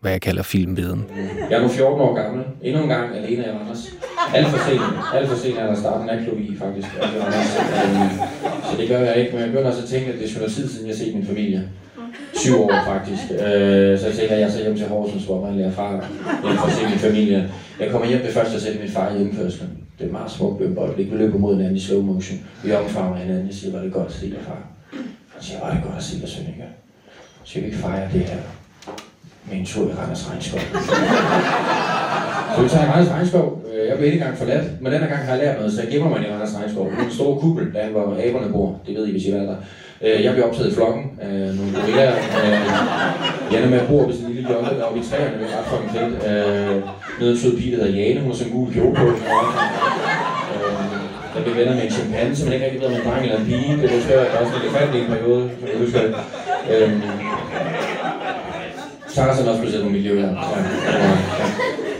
hvad 0.00 0.10
jeg 0.10 0.20
kalder 0.20 0.42
filmviden. 0.42 1.04
Jeg 1.50 1.56
er 1.58 1.62
nu 1.62 1.68
14 1.68 2.00
år 2.00 2.14
gammel. 2.14 2.44
Endnu 2.62 2.82
en 2.82 2.88
gang 2.88 3.16
alene 3.16 3.42
i 3.44 3.50
Randers. 3.50 3.88
Alt 4.34 4.46
for 4.48 4.58
sent. 4.70 4.82
Alt 5.14 5.28
for 5.28 5.36
sent 5.36 5.58
er 5.58 5.66
der 5.66 5.74
startet 5.74 6.00
en 6.00 6.06
natklub 6.06 6.38
i, 6.40 6.56
faktisk. 6.58 6.88
Altså, 7.02 7.16
i 7.16 7.20
Randers. 7.20 7.56
Øhm, 7.84 8.18
Så 8.70 8.76
det 8.80 8.88
gør 8.88 8.98
jeg 8.98 9.16
ikke, 9.16 9.30
men 9.32 9.40
jeg 9.40 9.48
begynder 9.50 9.68
også 9.70 9.82
at 9.82 9.88
tænke, 9.88 10.12
at 10.12 10.18
det 10.18 10.36
er 10.44 10.48
tid 10.48 10.68
siden, 10.68 10.86
jeg 10.88 10.94
har 10.96 10.98
set 11.04 11.14
min 11.14 11.26
familie. 11.26 11.68
Syv 12.34 12.60
år 12.62 12.72
faktisk. 12.86 13.22
Øh, 13.32 13.98
Så 13.98 14.06
jeg 14.06 14.14
tænker, 14.14 14.34
at 14.34 14.40
jeg 14.40 14.50
så 14.52 14.58
hjem 14.62 14.76
til 14.76 14.86
Horsens, 14.86 15.24
hvor 15.24 15.46
man 15.46 15.56
lærer 15.56 15.70
far 15.70 15.90
hjem 16.44 16.56
for 16.56 16.66
at 16.66 16.72
se 16.72 16.84
min 16.88 16.98
familie. 16.98 17.50
Jeg 17.80 17.90
kommer 17.90 18.08
hjem 18.08 18.20
det 18.22 18.30
første 18.32 18.52
jeg 18.52 18.60
sætter 18.60 18.80
min 18.80 18.90
far 18.90 19.10
i 19.14 19.20
indkørslen. 19.20 19.68
Det 19.98 20.06
er 20.08 20.12
meget 20.12 20.30
smukt 20.30 20.78
øjeblik. 20.78 21.12
Vi 21.12 21.16
løber 21.16 21.38
mod 21.38 21.54
hinanden 21.54 21.76
i 21.76 21.80
slow 21.80 22.02
motion. 22.02 22.38
Vi 22.64 22.72
omfavner 22.72 23.16
hinanden. 23.16 23.46
Jeg 23.46 23.54
siger, 23.54 23.72
var 23.76 23.82
det 23.82 23.92
godt 23.92 24.06
at 24.06 24.12
se 24.12 24.30
dig, 24.30 24.38
far. 24.46 24.58
Han 25.34 25.42
siger, 25.42 25.60
var 25.64 25.70
det 25.70 25.80
godt 25.84 25.96
at 25.98 26.02
se 26.04 26.20
dig, 26.20 26.28
Sønneke. 26.28 26.64
Skal 27.44 27.62
vi 27.62 27.66
ikke 27.66 27.78
fejre 27.78 28.08
det 28.12 28.20
her 28.20 28.36
med 29.50 29.58
en 29.58 29.64
tur 29.66 29.88
i 29.90 29.92
Randers 29.92 30.30
Regnskov? 30.30 30.60
Så 32.56 32.62
vi 32.62 32.68
tager 32.68 32.84
i 32.86 32.88
Randers 32.90 33.10
Regnskov. 33.12 33.62
Øh, 33.74 33.88
jeg 33.88 33.96
blev 33.96 34.06
ikke 34.06 34.18
engang 34.18 34.38
forladt, 34.38 34.82
men 34.82 34.92
denne 34.92 35.06
gang 35.06 35.20
har 35.24 35.34
jeg 35.34 35.44
lært 35.44 35.56
noget, 35.58 35.72
så 35.72 35.82
jeg 35.82 35.90
gemmer 35.90 36.08
mig 36.10 36.20
i 36.28 36.30
Randers 36.32 36.56
Regnskov. 36.56 36.90
Det 36.90 36.98
er 36.98 37.04
en 37.04 37.10
stor 37.12 37.38
kuppel, 37.40 37.74
der 37.74 37.88
hvor 37.88 38.16
aberne 38.22 38.52
bor. 38.52 38.80
Det 38.86 38.94
ved 38.96 39.06
I, 39.06 39.10
hvis 39.10 39.24
I 39.24 39.30
er 39.30 39.42
der. 39.42 39.56
Øh, 40.02 40.24
Jeg 40.24 40.32
bliver 40.32 40.46
optaget 40.48 40.72
i 40.72 40.74
flokken 40.74 41.04
af 41.20 41.54
nogle 41.56 41.70
gorillaer. 41.80 42.14
Øh, 42.16 43.52
Janne 43.52 43.70
med 43.70 43.80
bor 43.88 44.06
ved 44.06 44.14
sin 44.14 44.26
lille 44.28 44.48
jolle 44.52 44.70
deroppe 44.78 44.98
i 45.00 45.02
træerne. 45.10 45.38
Det 45.38 45.46
er 45.52 45.58
ret 45.58 45.66
fucking 45.70 45.90
fedt. 45.96 46.14
Øh, 46.30 46.82
Nede 47.20 47.30
en 47.32 47.38
sød 47.38 47.56
pige, 47.58 47.76
der 47.76 47.84
hedder 47.84 47.98
Jane. 47.98 48.20
Hun 48.20 48.30
har 48.30 48.36
sådan 48.36 48.52
en 48.52 48.58
gul 48.58 48.72
kjole 48.74 48.94
på. 48.96 49.06
Øh, 49.06 49.14
der 51.34 51.40
blev 51.44 51.56
venner 51.56 51.74
med 51.74 51.84
en 51.84 51.90
chimpanse, 51.90 52.44
men 52.44 52.52
ikke 52.52 52.64
rigtig 52.64 52.80
ved, 52.80 52.88
om 52.88 52.94
en 52.94 53.00
dreng 53.06 53.22
eller 53.24 53.38
en 53.38 53.44
pige. 53.46 53.72
Det 53.82 53.88
var 53.94 54.00
svært. 54.06 54.26
Der 54.32 54.38
var 54.40 54.46
sådan 54.46 54.60
en 54.60 54.62
elefant 54.68 54.94
i 54.94 54.98
en 55.00 55.06
periode, 55.14 55.42
som 55.60 55.68
jeg 55.72 55.78
husker 55.84 56.00
det. 56.02 56.14
Øhm, 56.72 57.02
Tarzan 59.14 59.46
er 59.46 59.50
også 59.50 59.60
blevet 59.60 59.74
sat 59.76 59.82
på 59.84 59.88
miljø 59.90 60.20
her. 60.20 60.26
Ja, 60.28 60.98
ja. 60.98 61.16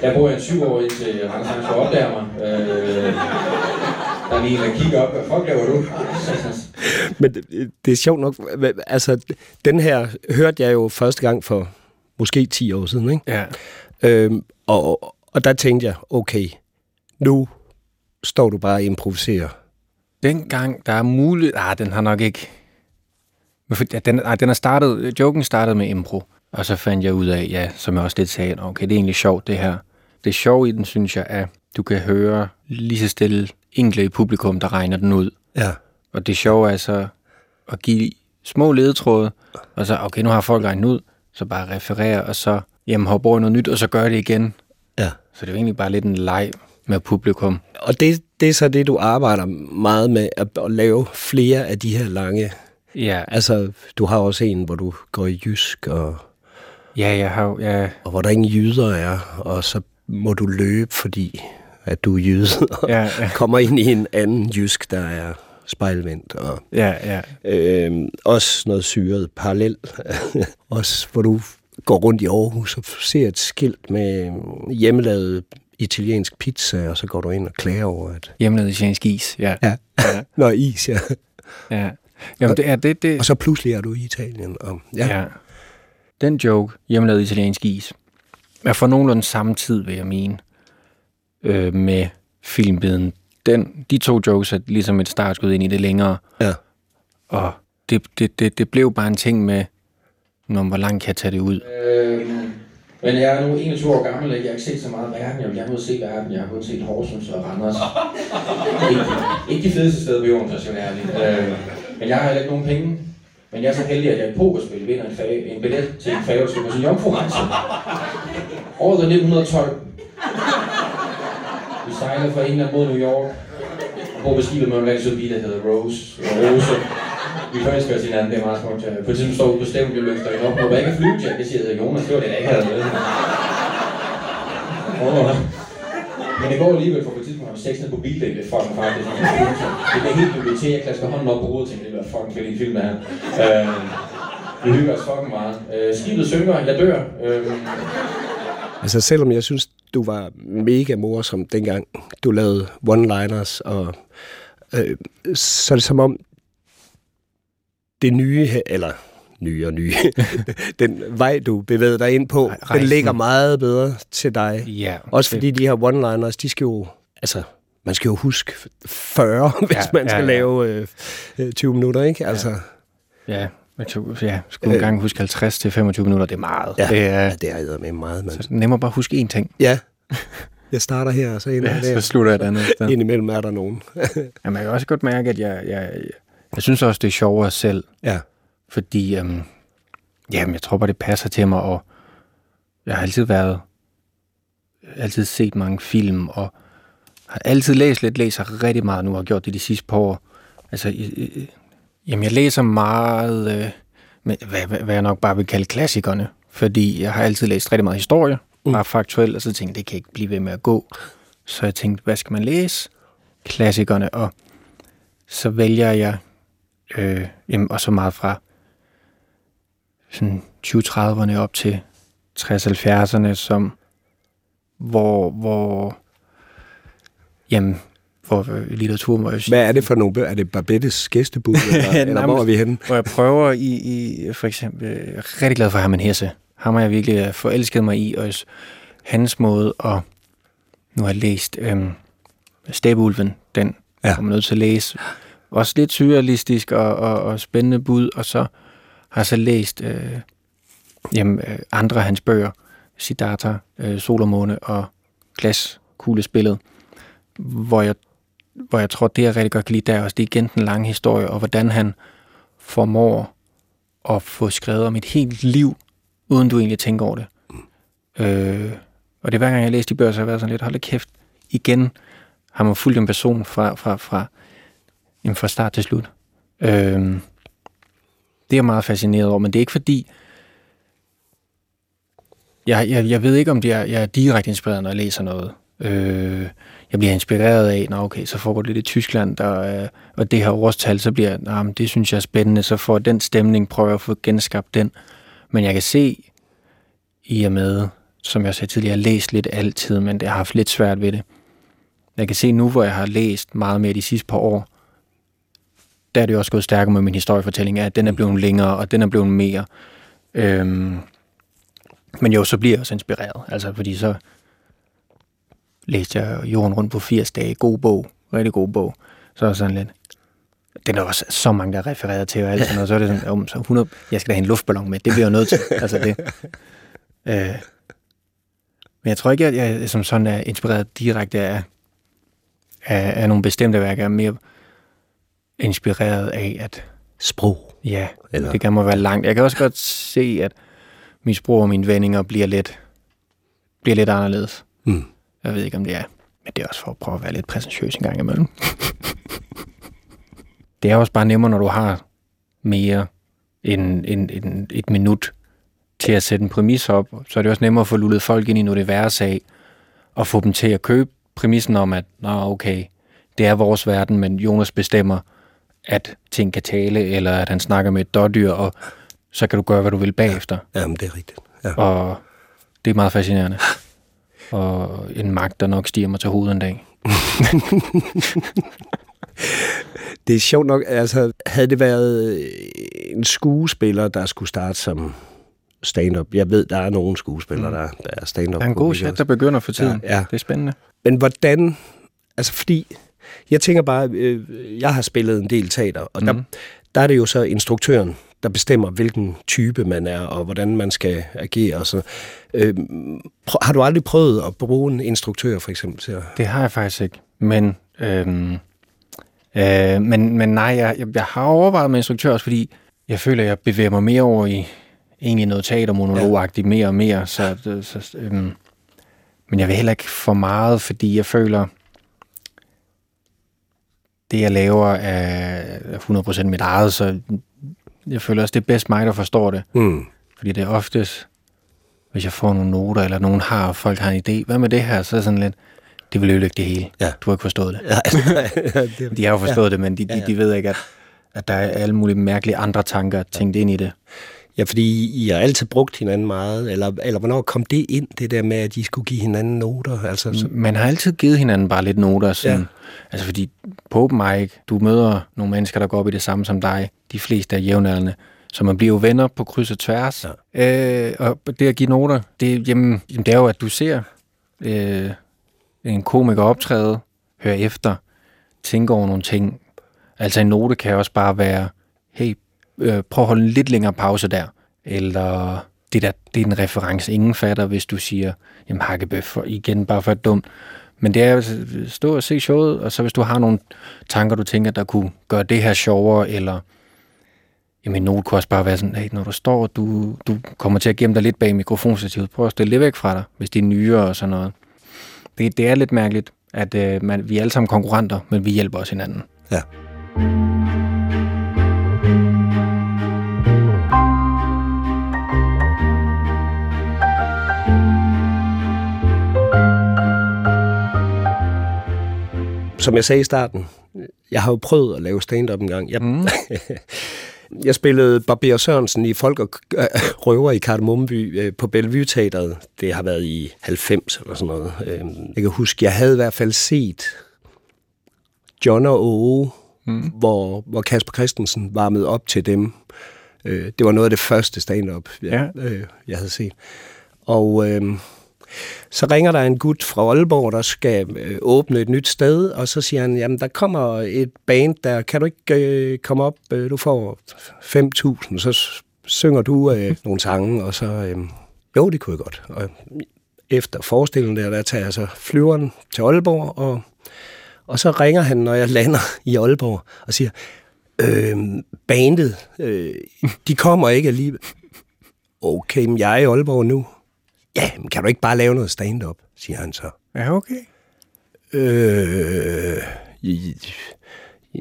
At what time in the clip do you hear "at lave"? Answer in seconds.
50.65-51.07, 514.97-515.23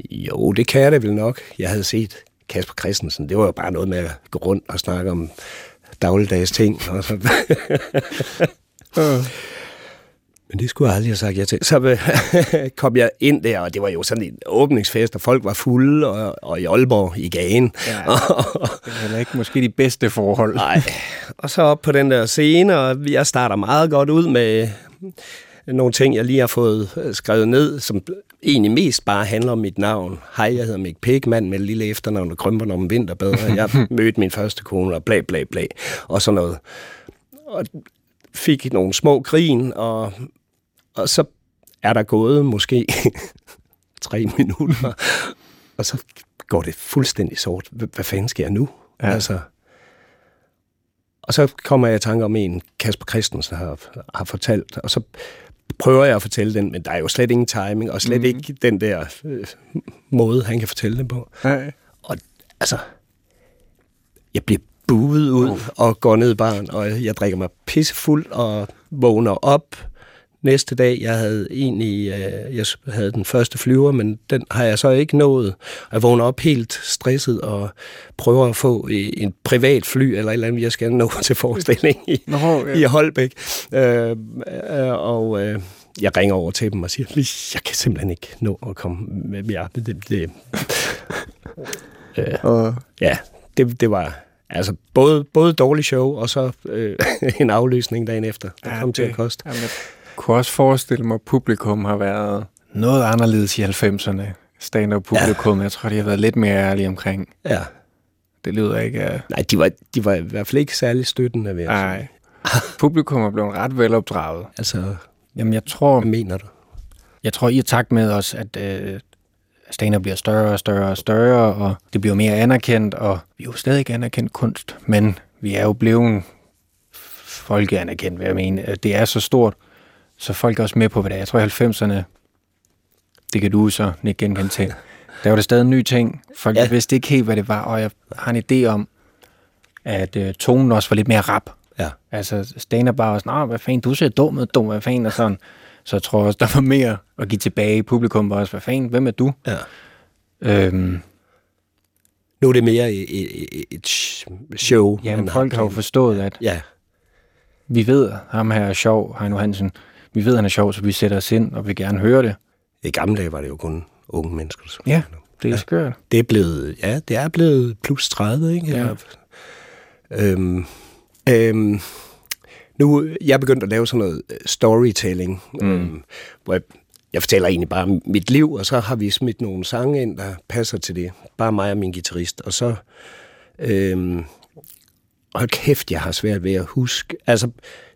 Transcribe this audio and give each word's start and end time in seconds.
jo, 0.09 0.51
det 0.51 0.67
kan 0.67 0.81
jeg 0.81 0.91
da 0.91 0.97
vel 0.97 1.13
nok. 1.13 1.41
Jeg 1.59 1.69
havde 1.69 1.83
set 1.83 2.15
Kasper 2.49 2.73
Christensen. 2.79 3.29
Det 3.29 3.37
var 3.37 3.45
jo 3.45 3.51
bare 3.51 3.71
noget 3.71 3.87
med 3.87 3.97
at 3.97 4.11
gå 4.31 4.39
rundt 4.39 4.63
og 4.69 4.79
snakke 4.79 5.11
om 5.11 5.31
dagligdags 6.01 6.51
ting. 6.51 6.81
Og 6.89 7.03
så. 7.03 7.17
Men 10.49 10.59
det 10.59 10.69
skulle 10.69 10.89
jeg 10.89 10.95
aldrig 10.95 11.09
have 11.09 11.17
sagt 11.17 11.37
ja 11.37 11.45
til. 11.45 11.59
Så 11.61 11.79
øh, 11.79 12.69
kom 12.81 12.95
jeg 12.95 13.09
ind 13.19 13.43
der, 13.43 13.59
og 13.59 13.73
det 13.73 13.81
var 13.81 13.89
jo 13.89 14.03
sådan 14.03 14.23
en 14.23 14.37
åbningsfest, 14.45 15.15
og 15.15 15.21
folk 15.21 15.43
var 15.43 15.53
fulde, 15.53 16.07
og, 16.07 16.35
og 16.41 16.61
i 16.61 16.65
Aalborg 16.65 17.13
i 17.17 17.29
gagen. 17.29 17.71
Ja, 17.87 18.01
det 18.85 18.93
heller 18.93 19.17
ikke 19.17 19.31
måske 19.37 19.61
de 19.61 19.69
bedste 19.69 20.09
forhold. 20.09 20.55
Nej. 20.55 20.81
Og 21.37 21.49
så 21.49 21.61
op 21.61 21.81
på 21.81 21.91
den 21.91 22.11
der 22.11 22.25
scene, 22.25 22.77
og 22.77 22.97
jeg 23.09 23.27
starter 23.27 23.55
meget 23.55 23.89
godt 23.89 24.09
ud 24.09 24.27
med 24.27 24.67
nogle 25.67 25.91
ting, 25.91 26.15
jeg 26.15 26.25
lige 26.25 26.39
har 26.39 26.47
fået 26.47 26.89
øh, 26.97 27.13
skrevet 27.13 27.47
ned, 27.47 27.79
som 27.79 28.01
egentlig 28.43 28.71
mest 28.71 29.05
bare 29.05 29.25
handler 29.25 29.51
om 29.51 29.57
mit 29.57 29.77
navn. 29.77 30.19
Hej, 30.37 30.55
jeg 30.55 30.65
hedder 30.65 30.77
Mick 30.77 31.01
Pigman 31.01 31.49
med 31.49 31.59
lille 31.59 31.85
efternavn 31.85 32.31
og 32.31 32.37
krymper 32.37 32.73
om 32.73 32.89
vinterbadder. 32.89 33.53
Jeg 33.55 33.69
mødte 33.89 34.19
min 34.19 34.31
første 34.31 34.63
kone 34.63 34.95
og 34.95 35.03
bla 35.03 35.21
bla 35.21 35.43
bla, 35.43 35.63
og 36.07 36.21
sådan 36.21 36.35
noget. 36.35 36.57
Og 37.47 37.65
fik 38.35 38.73
nogle 38.73 38.93
små 38.93 39.19
grin, 39.19 39.73
og 39.75 40.13
og 40.97 41.09
så 41.09 41.23
er 41.83 41.93
der 41.93 42.03
gået 42.03 42.45
måske 42.45 42.85
tre 44.01 44.25
minutter, 44.37 44.93
og 45.77 45.85
så 45.85 46.03
går 46.47 46.61
det 46.61 46.75
fuldstændig 46.75 47.39
sort. 47.39 47.67
Hvad 47.71 48.03
fanden 48.03 48.27
sker 48.27 48.49
nu? 48.49 48.69
Ja. 49.01 49.09
Altså, 49.09 49.39
og 51.21 51.33
så 51.33 51.53
kommer 51.63 51.87
jeg 51.87 51.95
i 51.95 51.99
tanke 51.99 52.25
om 52.25 52.35
en, 52.35 52.61
Kasper 52.79 53.05
Christensen 53.09 53.57
har, 53.57 53.79
har 54.15 54.25
fortalt, 54.25 54.77
og 54.77 54.89
så 54.91 55.01
prøver 55.79 56.05
jeg 56.05 56.15
at 56.15 56.21
fortælle 56.21 56.53
den, 56.53 56.71
men 56.71 56.81
der 56.81 56.91
er 56.91 56.97
jo 56.97 57.07
slet 57.07 57.31
ingen 57.31 57.47
timing, 57.47 57.91
og 57.91 58.01
slet 58.01 58.21
mm. 58.21 58.25
ikke 58.25 58.53
den 58.61 58.81
der 58.81 59.05
øh, 59.25 59.47
måde, 60.09 60.43
han 60.43 60.59
kan 60.59 60.67
fortælle 60.67 60.97
det 60.97 61.07
på. 61.07 61.29
Nej. 61.43 61.71
Og 62.03 62.17
altså, 62.59 62.77
jeg 64.33 64.43
bliver 64.43 64.59
buet 64.87 65.29
ud 65.29 65.49
oh. 65.49 65.59
og 65.75 65.99
går 65.99 66.15
ned 66.15 66.31
i 66.31 66.35
baren, 66.35 66.71
og 66.71 67.03
jeg 67.03 67.17
drikker 67.17 67.37
mig 67.37 67.49
pissefuld 67.65 68.25
og 68.31 68.67
vågner 68.91 69.45
op 69.45 69.75
næste 70.41 70.75
dag. 70.75 70.97
Jeg 71.01 71.17
havde 71.17 71.47
egentlig 71.51 72.07
øh, 72.11 72.55
jeg 72.55 72.65
havde 72.87 73.11
den 73.11 73.25
første 73.25 73.57
flyver, 73.57 73.91
men 73.91 74.19
den 74.29 74.43
har 74.51 74.63
jeg 74.63 74.79
så 74.79 74.89
ikke 74.89 75.17
nået. 75.17 75.55
Jeg 75.91 76.03
vågner 76.03 76.23
op 76.23 76.39
helt 76.39 76.73
stresset 76.83 77.41
og 77.41 77.69
prøver 78.17 78.47
at 78.47 78.55
få 78.55 78.87
en 79.17 79.33
privat 79.43 79.85
fly 79.85 80.03
eller 80.03 80.31
et 80.31 80.33
eller 80.33 80.47
andet, 80.47 80.61
jeg 80.61 80.71
skal 80.71 80.91
nå 80.91 81.11
til 81.23 81.35
forestilling 81.35 81.97
i, 82.07 82.21
Nå, 82.27 82.67
ja. 82.67 82.73
i 82.73 82.83
Holbæk. 82.83 83.31
Øh, 83.73 84.09
øh, 84.09 84.15
og 84.91 85.43
øh, 85.43 85.61
jeg 86.01 86.17
ringer 86.17 86.35
over 86.35 86.51
til 86.51 86.71
dem 86.71 86.83
og 86.83 86.91
siger, 86.91 87.07
jeg 87.53 87.63
kan 87.65 87.75
simpelthen 87.75 88.09
ikke 88.11 88.27
nå 88.39 88.59
at 88.69 88.75
komme 88.75 88.97
med 89.07 89.51
jer. 89.51 89.67
Det, 89.75 89.85
det, 89.85 90.09
det, 90.09 90.29
øh. 92.17 92.73
Ja, 93.01 93.17
det, 93.57 93.81
det 93.81 93.91
var 93.91 94.27
Altså 94.49 94.75
både, 94.93 95.23
både 95.23 95.53
dårlig 95.53 95.85
show 95.85 96.15
og 96.15 96.29
så 96.29 96.51
øh, 96.65 96.95
en 97.41 97.49
aflysning 97.49 98.07
dagen 98.07 98.23
efter. 98.23 98.49
Det 98.63 98.71
ja, 98.71 98.79
kom 98.79 98.89
det, 98.89 98.95
til 98.95 99.03
at 99.03 99.15
koste. 99.15 99.43
Jamen, 99.45 99.69
kunne 100.17 100.37
også 100.37 100.51
forestille 100.51 101.05
mig, 101.05 101.15
at 101.15 101.21
publikum 101.21 101.85
har 101.85 101.95
været 101.95 102.45
noget 102.73 103.03
anderledes 103.03 103.59
i 103.59 103.63
90'erne. 103.63 104.21
Stand-up 104.59 105.03
publikum. 105.03 105.57
Ja. 105.57 105.63
Jeg 105.63 105.71
tror, 105.71 105.89
de 105.89 105.97
har 105.97 106.03
været 106.03 106.19
lidt 106.19 106.35
mere 106.35 106.55
ærlige 106.55 106.87
omkring. 106.87 107.29
Ja. 107.45 107.59
det 108.45 108.53
lyder 108.53 108.77
ikke 108.79 109.03
af... 109.03 109.21
Nej, 109.29 109.45
de 109.51 109.59
var, 109.59 109.69
de 109.95 110.05
var 110.05 110.13
i 110.13 110.21
hvert 110.21 110.47
fald 110.47 110.59
ikke 110.59 110.77
særlig 110.77 111.07
støttende, 111.07 111.55
ved 111.55 111.65
Nej. 111.65 112.07
Publikum 112.79 113.21
er 113.21 113.29
blevet 113.29 113.53
ret 113.55 113.77
velopdraget. 113.77 114.45
Altså, 114.57 114.95
Jamen, 115.35 115.53
jeg 115.53 115.65
tror, 115.65 115.99
hvad 115.99 116.11
mener 116.11 116.37
du? 116.37 116.45
jeg 117.23 117.33
tror 117.33 117.49
i 117.49 117.61
takt 117.61 117.91
med 117.91 118.11
os, 118.11 118.33
at 118.33 118.57
øh, 118.57 118.99
stand 119.71 120.01
bliver 120.01 120.15
større 120.15 120.51
og 120.51 120.59
større 120.59 120.89
og 120.89 120.97
større, 120.97 121.53
og 121.55 121.75
det 121.93 122.01
bliver 122.01 122.15
mere 122.15 122.35
anerkendt, 122.35 122.93
og 122.93 123.19
vi 123.37 123.43
er 123.43 123.45
jo 123.45 123.51
stadig 123.53 123.79
ikke 123.79 123.93
anerkendt 123.93 124.33
kunst, 124.33 124.77
men 124.85 125.19
vi 125.41 125.55
er 125.55 125.63
jo 125.63 125.73
blevet 125.73 126.23
folkeanerkendt, 127.25 128.19
vil 128.19 128.25
jeg 128.25 128.35
mene. 128.35 128.75
Det 128.83 128.95
er 128.95 129.05
så 129.05 129.19
stort, 129.19 129.53
så 130.17 130.33
folk 130.33 130.59
er 130.59 130.63
også 130.63 130.79
med 130.79 130.89
på, 130.89 131.01
hvad 131.01 131.09
det 131.09 131.15
er. 131.15 131.19
Jeg 131.19 131.27
tror, 131.27 131.39
i 131.39 131.45
90'erne, 131.45 132.03
det 133.33 133.41
kan 133.41 133.51
du 133.51 133.69
så 133.69 133.91
ikke 134.03 134.17
genkende 134.17 134.49
til, 134.49 134.67
der 135.23 135.29
var 135.29 135.35
det 135.35 135.43
stadig 135.43 135.61
en 135.61 135.69
ny 135.69 135.81
ting. 135.83 136.21
Folk 136.37 136.57
Ja. 136.57 136.67
vidste 136.69 136.95
ikke 136.95 137.07
helt, 137.07 137.25
hvad 137.25 137.35
det 137.35 137.47
var, 137.47 137.61
og 137.61 137.81
jeg 137.81 137.91
har 138.15 138.33
en 138.33 138.43
idé 138.51 138.65
om, 138.65 138.87
at 139.85 140.15
øh, 140.15 140.33
tonen 140.33 140.71
også 140.71 140.89
var 140.89 140.95
lidt 140.95 141.07
mere 141.07 141.21
rap. 141.21 141.49
Ja. 141.79 141.89
Altså, 142.11 142.53
Stana 142.57 142.91
bare 142.91 143.11
var 143.11 143.19
sådan, 143.19 143.33
"Nå, 143.39 143.45
hvad 143.45 143.59
fanden, 143.59 143.81
du 143.81 143.93
ser 143.93 144.09
dum 144.09 144.37
ud, 144.37 144.45
dum, 144.45 144.65
hvad 144.65 144.81
fanden, 144.81 145.05
og 145.05 145.13
sådan. 145.13 145.37
Så 145.83 145.95
jeg 145.95 146.03
tror 146.03 146.23
også, 146.23 146.37
der 146.39 146.47
var 146.53 146.61
mere 146.61 146.97
at 147.17 147.27
give 147.29 147.39
tilbage. 147.39 147.83
Publikum 147.83 148.29
var 148.29 148.35
også, 148.39 148.51
hvad 148.51 148.61
fanden, 148.61 148.89
hvem 148.89 149.07
er 149.07 149.11
du? 149.11 149.33
Ja. 149.47 149.55
Øhm, 150.41 151.01
Nu 152.41 152.49
er 152.49 152.53
det 152.53 152.63
mere 152.63 152.91
et, 152.93 153.05
et, 153.51 153.65
et 153.71 153.87
show. 154.59 154.99
jamen, 155.03 155.29
folk 155.29 155.53
har 155.53 155.63
jo 155.63 155.69
forstået, 155.69 156.21
at 156.21 156.37
Ja, 156.41 156.61
vi 157.67 157.87
ved, 157.87 158.11
ham 158.29 158.51
her 158.51 158.61
er 158.61 158.73
sjov, 158.73 159.17
Heino 159.19 159.37
Hansen. 159.37 159.71
Vi 160.13 160.25
ved, 160.25 160.35
han 160.35 160.45
er 160.45 160.49
sjov, 160.49 160.73
så 160.73 160.81
vi 160.81 160.91
sætter 160.91 161.17
os 161.17 161.31
ind 161.31 161.53
og 161.53 161.67
vil 161.67 161.75
gerne 161.75 161.99
høre 161.99 162.23
det. 162.23 162.35
i 162.83 162.91
gamle 162.91 163.17
dage 163.17 163.31
var 163.31 163.41
det 163.41 163.47
jo 163.47 163.55
kun 163.55 163.85
unge 164.09 164.35
mennesker. 164.35 164.63
som- 164.69 164.83
Ja, 164.87 165.01
det 165.41 165.47
er 165.47 165.49
ja. 165.53 165.57
skørt. 165.57 165.93
Det 166.11 166.19
er 166.19 166.23
blevet, 166.23 166.75
ja, 166.83 166.99
det 167.07 167.17
er 167.17 167.27
blevet 167.27 167.77
plus 167.83 168.09
30, 168.09 168.55
ikke? 168.55 168.67
Ja. 168.67 168.87
Øhm, 170.11 170.65
øhm, 171.29 171.79
nu, 172.79 173.07
jeg 173.25 173.33
er 173.33 173.37
begyndt 173.37 173.63
at 173.63 173.69
lave 173.69 173.87
sådan 173.87 173.99
noget 173.99 174.21
øh, 174.31 174.37
storytelling, 174.45 175.43
mm. 175.61 175.67
øhm, 175.71 176.03
hvor 176.43 176.53
jeg, 176.53 176.61
jeg 177.13 177.21
fortæller 177.21 177.47
egentlig 177.47 177.69
bare 177.69 177.83
om 177.83 178.01
mit 178.05 178.31
liv, 178.31 178.53
og 178.53 178.65
så 178.65 178.79
har 178.79 178.95
vi 178.95 179.09
smidt 179.09 179.41
nogle 179.41 179.65
sange 179.65 180.01
ind, 180.01 180.17
der 180.17 180.35
passer 180.47 180.77
til 180.77 180.95
det. 180.95 181.11
Bare 181.37 181.51
mig 181.51 181.71
og 181.71 181.77
min 181.77 181.91
guitarist. 181.91 182.41
Og 182.41 182.53
så, 182.53 182.75
øhm, 183.59 184.23
hold 185.35 185.49
kæft, 185.49 185.91
jeg 185.91 186.01
har 186.01 186.11
svært 186.11 186.43
ved 186.43 186.53
at 186.53 186.65
huske. 186.65 187.17
Altså, 187.27 187.49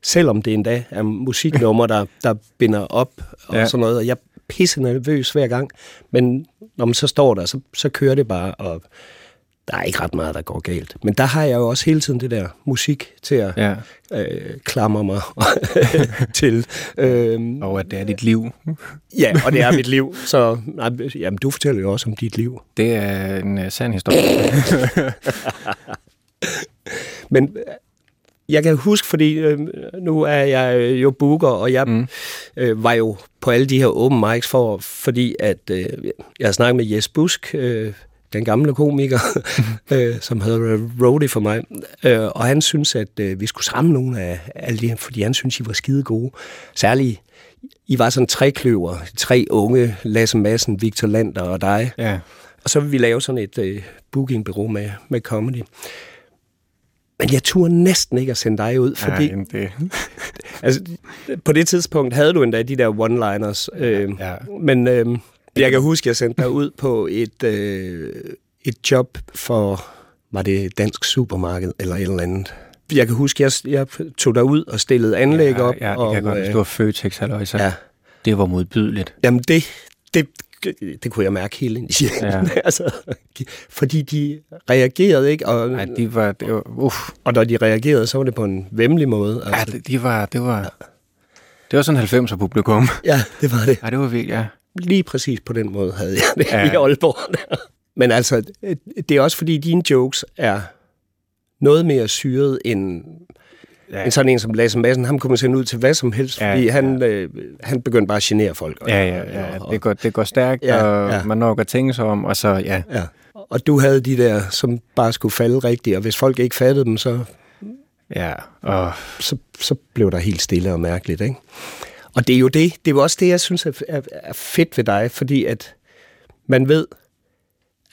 selvom 0.03 0.41
det 0.41 0.53
endda 0.53 0.83
er 0.89 1.01
musiknummer, 1.01 1.87
der, 1.87 2.05
der 2.23 2.33
binder 2.57 2.79
op 2.79 3.11
og 3.47 3.55
ja. 3.55 3.65
Sådan 3.65 3.81
noget, 3.81 3.97
og 3.97 4.05
jeg 4.05 4.11
er 4.11 4.41
pisse 4.47 4.81
nervøs 4.81 5.31
hver 5.31 5.47
gang, 5.47 5.69
men 6.11 6.45
når 6.77 6.85
man 6.85 6.93
så 6.93 7.07
står 7.07 7.33
der, 7.33 7.45
så, 7.45 7.59
så 7.73 7.89
kører 7.89 8.15
det 8.15 8.27
bare, 8.27 8.55
og 8.55 8.81
der 9.67 9.77
er 9.77 9.83
ikke 9.83 9.99
ret 9.99 10.13
meget, 10.13 10.35
der 10.35 10.41
går 10.41 10.59
galt. 10.59 10.95
Men 11.03 11.13
der 11.13 11.23
har 11.23 11.43
jeg 11.43 11.55
jo 11.55 11.67
også 11.67 11.85
hele 11.85 11.99
tiden 11.99 12.19
det 12.19 12.31
der 12.31 12.47
musik 12.65 13.13
til 13.21 13.35
at 13.35 13.53
Ja, 13.57 13.75
øh, 14.13 14.59
klamre 14.63 15.03
mig 15.03 15.21
til. 16.33 16.65
Øhm, 16.97 17.61
og 17.61 17.79
at 17.79 17.91
det 17.91 17.99
er 17.99 18.03
dit 18.03 18.23
liv. 18.23 18.51
ja, 19.19 19.33
og 19.45 19.51
det 19.51 19.61
er 19.61 19.71
mit 19.71 19.87
liv, 19.87 20.15
så 20.25 20.57
nej, 20.65 20.89
jamen, 21.15 21.37
du 21.37 21.51
fortæller 21.51 21.81
jo 21.81 21.91
også 21.91 22.09
om 22.09 22.15
dit 22.15 22.37
liv. 22.37 22.61
Det 22.77 22.95
er 22.95 23.37
en 23.37 23.57
uh, 23.57 23.69
sand 23.69 23.93
historie. 23.93 24.19
Men 27.29 27.57
jeg 28.51 28.63
kan 28.63 28.77
huske, 28.77 29.07
fordi 29.07 29.33
øh, 29.33 29.59
nu 30.01 30.21
er 30.21 30.31
jeg 30.31 30.91
jo 31.01 31.11
booker, 31.11 31.47
og 31.47 31.73
jeg 31.73 31.85
mm. 31.85 32.07
øh, 32.57 32.83
var 32.83 32.93
jo 32.93 33.17
på 33.41 33.51
alle 33.51 33.65
de 33.65 33.77
her 33.79 33.87
open 33.87 34.19
mics, 34.19 34.47
for, 34.47 34.77
fordi 34.77 35.35
at 35.39 35.57
øh, 35.71 35.85
jeg 36.39 36.47
har 36.47 36.51
snakket 36.51 36.75
med 36.75 36.85
Jes 36.85 37.07
Busk, 37.07 37.55
øh, 37.55 37.93
den 38.33 38.45
gamle 38.45 38.73
komiker, 38.73 39.19
øh, 39.93 40.15
som 40.21 40.41
havde 40.41 40.89
roadie 41.01 41.29
for 41.29 41.39
mig, 41.39 41.63
øh, 42.03 42.21
og 42.21 42.43
han 42.43 42.61
synes, 42.61 42.95
at 42.95 43.19
øh, 43.19 43.39
vi 43.39 43.47
skulle 43.47 43.65
samle 43.65 43.93
nogle 43.93 44.21
af 44.21 44.39
alle 44.55 44.79
de 44.79 44.87
her, 44.87 44.95
fordi 44.95 45.21
han 45.21 45.33
synes, 45.33 45.59
I 45.59 45.65
var 45.65 45.73
skide 45.73 46.03
gode. 46.03 46.31
Særligt, 46.75 47.21
I 47.87 47.99
var 47.99 48.09
sådan 48.09 48.27
tre 48.27 48.51
kløver, 48.51 48.95
tre 49.17 49.45
unge, 49.49 49.95
Lasse 50.03 50.37
Madsen, 50.37 50.81
Victor 50.81 51.07
Lander 51.07 51.41
og 51.41 51.61
dig. 51.61 51.91
ja. 51.97 52.19
Og 52.63 52.69
så 52.69 52.79
vil 52.79 52.91
vi 52.91 52.97
lave 52.97 53.21
sådan 53.21 53.37
et 53.37 53.57
øh, 53.57 53.83
bookingbureau 54.11 54.67
med, 54.67 54.89
med 55.09 55.21
comedy. 55.21 55.61
Men 57.21 57.33
jeg 57.33 57.43
turde 57.43 57.83
næsten 57.83 58.17
ikke 58.17 58.31
at 58.31 58.37
sende 58.37 58.57
dig 58.57 58.81
ud, 58.81 58.95
fordi 58.95 59.29
Ej, 59.29 59.35
det, 59.51 59.71
altså, 60.63 60.81
på 61.43 61.51
det 61.51 61.67
tidspunkt 61.67 62.13
havde 62.13 62.33
du 62.33 62.43
endda 62.43 62.63
de 62.63 62.75
der 62.75 62.89
one-liners. 62.89 63.83
Øh, 63.83 64.09
ja. 64.19 64.35
Men 64.61 64.87
øh, 64.87 65.05
jeg 65.55 65.71
kan 65.71 65.81
huske, 65.81 66.03
at 66.03 66.07
jeg 66.07 66.15
sendte 66.15 66.41
dig 66.41 66.49
ud 66.49 66.71
på 66.77 67.07
et, 67.11 67.43
øh, 67.43 68.13
et 68.61 68.91
job 68.91 69.17
for, 69.35 69.85
var 70.31 70.41
det 70.41 70.77
Dansk 70.77 71.05
Supermarked 71.05 71.71
eller 71.79 71.95
et 71.95 72.01
eller 72.01 72.19
andet. 72.19 72.53
Jeg 72.93 73.07
kan 73.07 73.15
huske, 73.15 73.45
at 73.45 73.61
jeg, 73.65 73.71
jeg 73.71 73.87
tog 74.17 74.35
dig 74.35 74.43
ud 74.43 74.63
og 74.63 74.79
stillede 74.79 75.17
anlæg 75.17 75.59
op. 75.59 75.75
Ja, 75.81 75.87
ja, 75.87 75.91
det 75.91 75.99
og, 75.99 76.13
kan 76.13 76.23
godt, 76.23 76.39
øh, 76.39 76.53
du 76.53 76.57
var 76.57 76.63
Føtex, 76.63 77.17
halløj, 77.17 77.45
så 77.45 77.57
ja, 77.57 77.73
det 78.25 78.37
var 78.37 78.45
modbydeligt. 78.45 79.13
Jamen 79.23 79.39
det, 79.47 79.63
det, 80.13 80.27
det 81.03 81.11
kunne 81.11 81.23
jeg 81.25 81.33
mærke 81.33 81.57
hele 81.57 81.79
i. 81.79 81.91
Ja. 82.21 82.43
altså, 82.65 82.93
de, 83.39 83.45
fordi 83.69 84.01
de 84.01 84.41
reagerede 84.69 85.31
ikke, 85.31 85.47
og, 85.47 85.69
Nej, 85.69 85.85
de 85.97 86.15
var, 86.15 86.31
det 86.31 86.53
var, 86.53 86.63
uff, 86.79 87.09
og 87.23 87.33
når 87.33 87.43
de 87.43 87.57
reagerede, 87.57 88.07
så 88.07 88.17
var 88.17 88.23
det 88.25 88.35
på 88.35 88.43
en 88.43 88.67
vemmelig 88.71 89.09
måde. 89.09 89.43
ja, 89.45 89.55
Altså, 89.55 89.77
de- 89.77 89.81
de 89.81 90.03
var, 90.03 90.25
det 90.25 90.41
var, 90.41 90.77
det 91.71 91.77
var 91.77 91.81
sådan 91.83 92.03
90'er 92.03 92.35
publikum. 92.35 92.87
ja, 93.05 93.21
det 93.41 93.51
var 93.51 93.65
det. 93.65 93.79
Ja, 93.83 93.89
det 93.89 93.99
var 93.99 94.07
virkelig, 94.07 94.33
ja. 94.33 94.45
Lige 94.75 95.03
præcis 95.03 95.39
på 95.45 95.53
den 95.53 95.71
måde 95.71 95.91
havde 95.91 96.11
jeg 96.13 96.23
det 96.37 96.45
ja. 96.51 96.59
Ja. 96.59 96.71
i 96.71 96.75
Aalborg. 96.75 97.33
Der. 97.33 97.55
Men 97.99 98.11
altså, 98.11 98.43
det 99.09 99.11
er 99.17 99.21
også 99.21 99.37
fordi, 99.37 99.57
dine 99.57 99.83
jokes 99.91 100.25
er 100.37 100.61
noget 101.61 101.85
mere 101.85 102.07
syret 102.07 102.59
end, 102.65 103.03
ja. 103.91 103.97
Ja, 103.97 104.03
end 104.03 104.11
sådan 104.11 104.29
en 104.29 104.39
som 104.39 104.53
Lasse 104.53 104.79
Madsen. 104.79 105.05
Ham 105.05 105.19
kunne 105.19 105.29
man 105.29 105.37
sende 105.37 105.57
ud 105.57 105.63
til 105.63 105.77
hvad 105.79 105.93
som 105.93 106.11
helst, 106.11 106.41
Ja, 106.41 106.51
fordi 106.53 106.63
ja. 106.65 106.71
han, 106.71 107.03
øh, 107.03 107.29
han 107.63 107.81
begyndte 107.81 108.07
bare 108.07 108.17
at 108.17 108.23
genere 108.23 108.55
folk. 108.55 108.77
Og- 108.81 108.89
ja, 108.89 109.05
ja, 109.05 109.39
ja. 109.39 109.59
og- 109.59 109.71
Det, 109.73 109.81
går, 109.81 109.93
det 109.93 110.13
går 110.13 110.23
stærkt, 110.23 110.63
Ja, 110.63 110.83
og 110.83 111.11
ja. 111.11 111.23
man 111.23 111.37
når 111.37 111.59
at 111.59 111.67
tænke 111.67 111.93
sig 111.93 112.05
om, 112.05 112.25
og 112.25 112.37
så, 112.37 112.47
ja, 112.49 112.81
Ja. 112.93 113.03
Og 113.49 113.67
du 113.67 113.79
havde 113.79 114.01
de 114.01 114.17
der, 114.17 114.41
som 114.49 114.79
bare 114.95 115.13
skulle 115.13 115.31
falde 115.31 115.59
rigtigt, 115.59 115.95
og 115.95 116.01
hvis 116.01 116.17
folk 116.17 116.39
ikke 116.39 116.55
fattede 116.55 116.85
dem, 116.85 116.97
så, 116.97 117.19
ja, 118.15 118.33
og 118.61 118.91
så, 119.19 119.37
så 119.59 119.75
blev 119.93 120.11
der 120.11 120.17
helt 120.17 120.41
stille 120.41 120.73
og 120.73 120.79
mærkeligt. 120.79 121.21
Ikke? 121.21 121.35
Og 122.15 122.27
det 122.27 122.35
er 122.35 122.39
jo 122.39 122.47
det, 122.47 122.73
det 122.85 122.91
er 122.91 122.95
jo 122.95 123.01
også 123.03 123.17
det, 123.19 123.27
jeg 123.27 123.39
synes 123.39 123.65
er, 123.65 123.81
er, 123.89 124.01
er 124.11 124.33
fedt 124.33 124.77
ved 124.77 124.83
dig, 124.83 125.11
fordi 125.11 125.45
at 125.45 125.75
man 126.47 126.67
ved, 126.67 126.87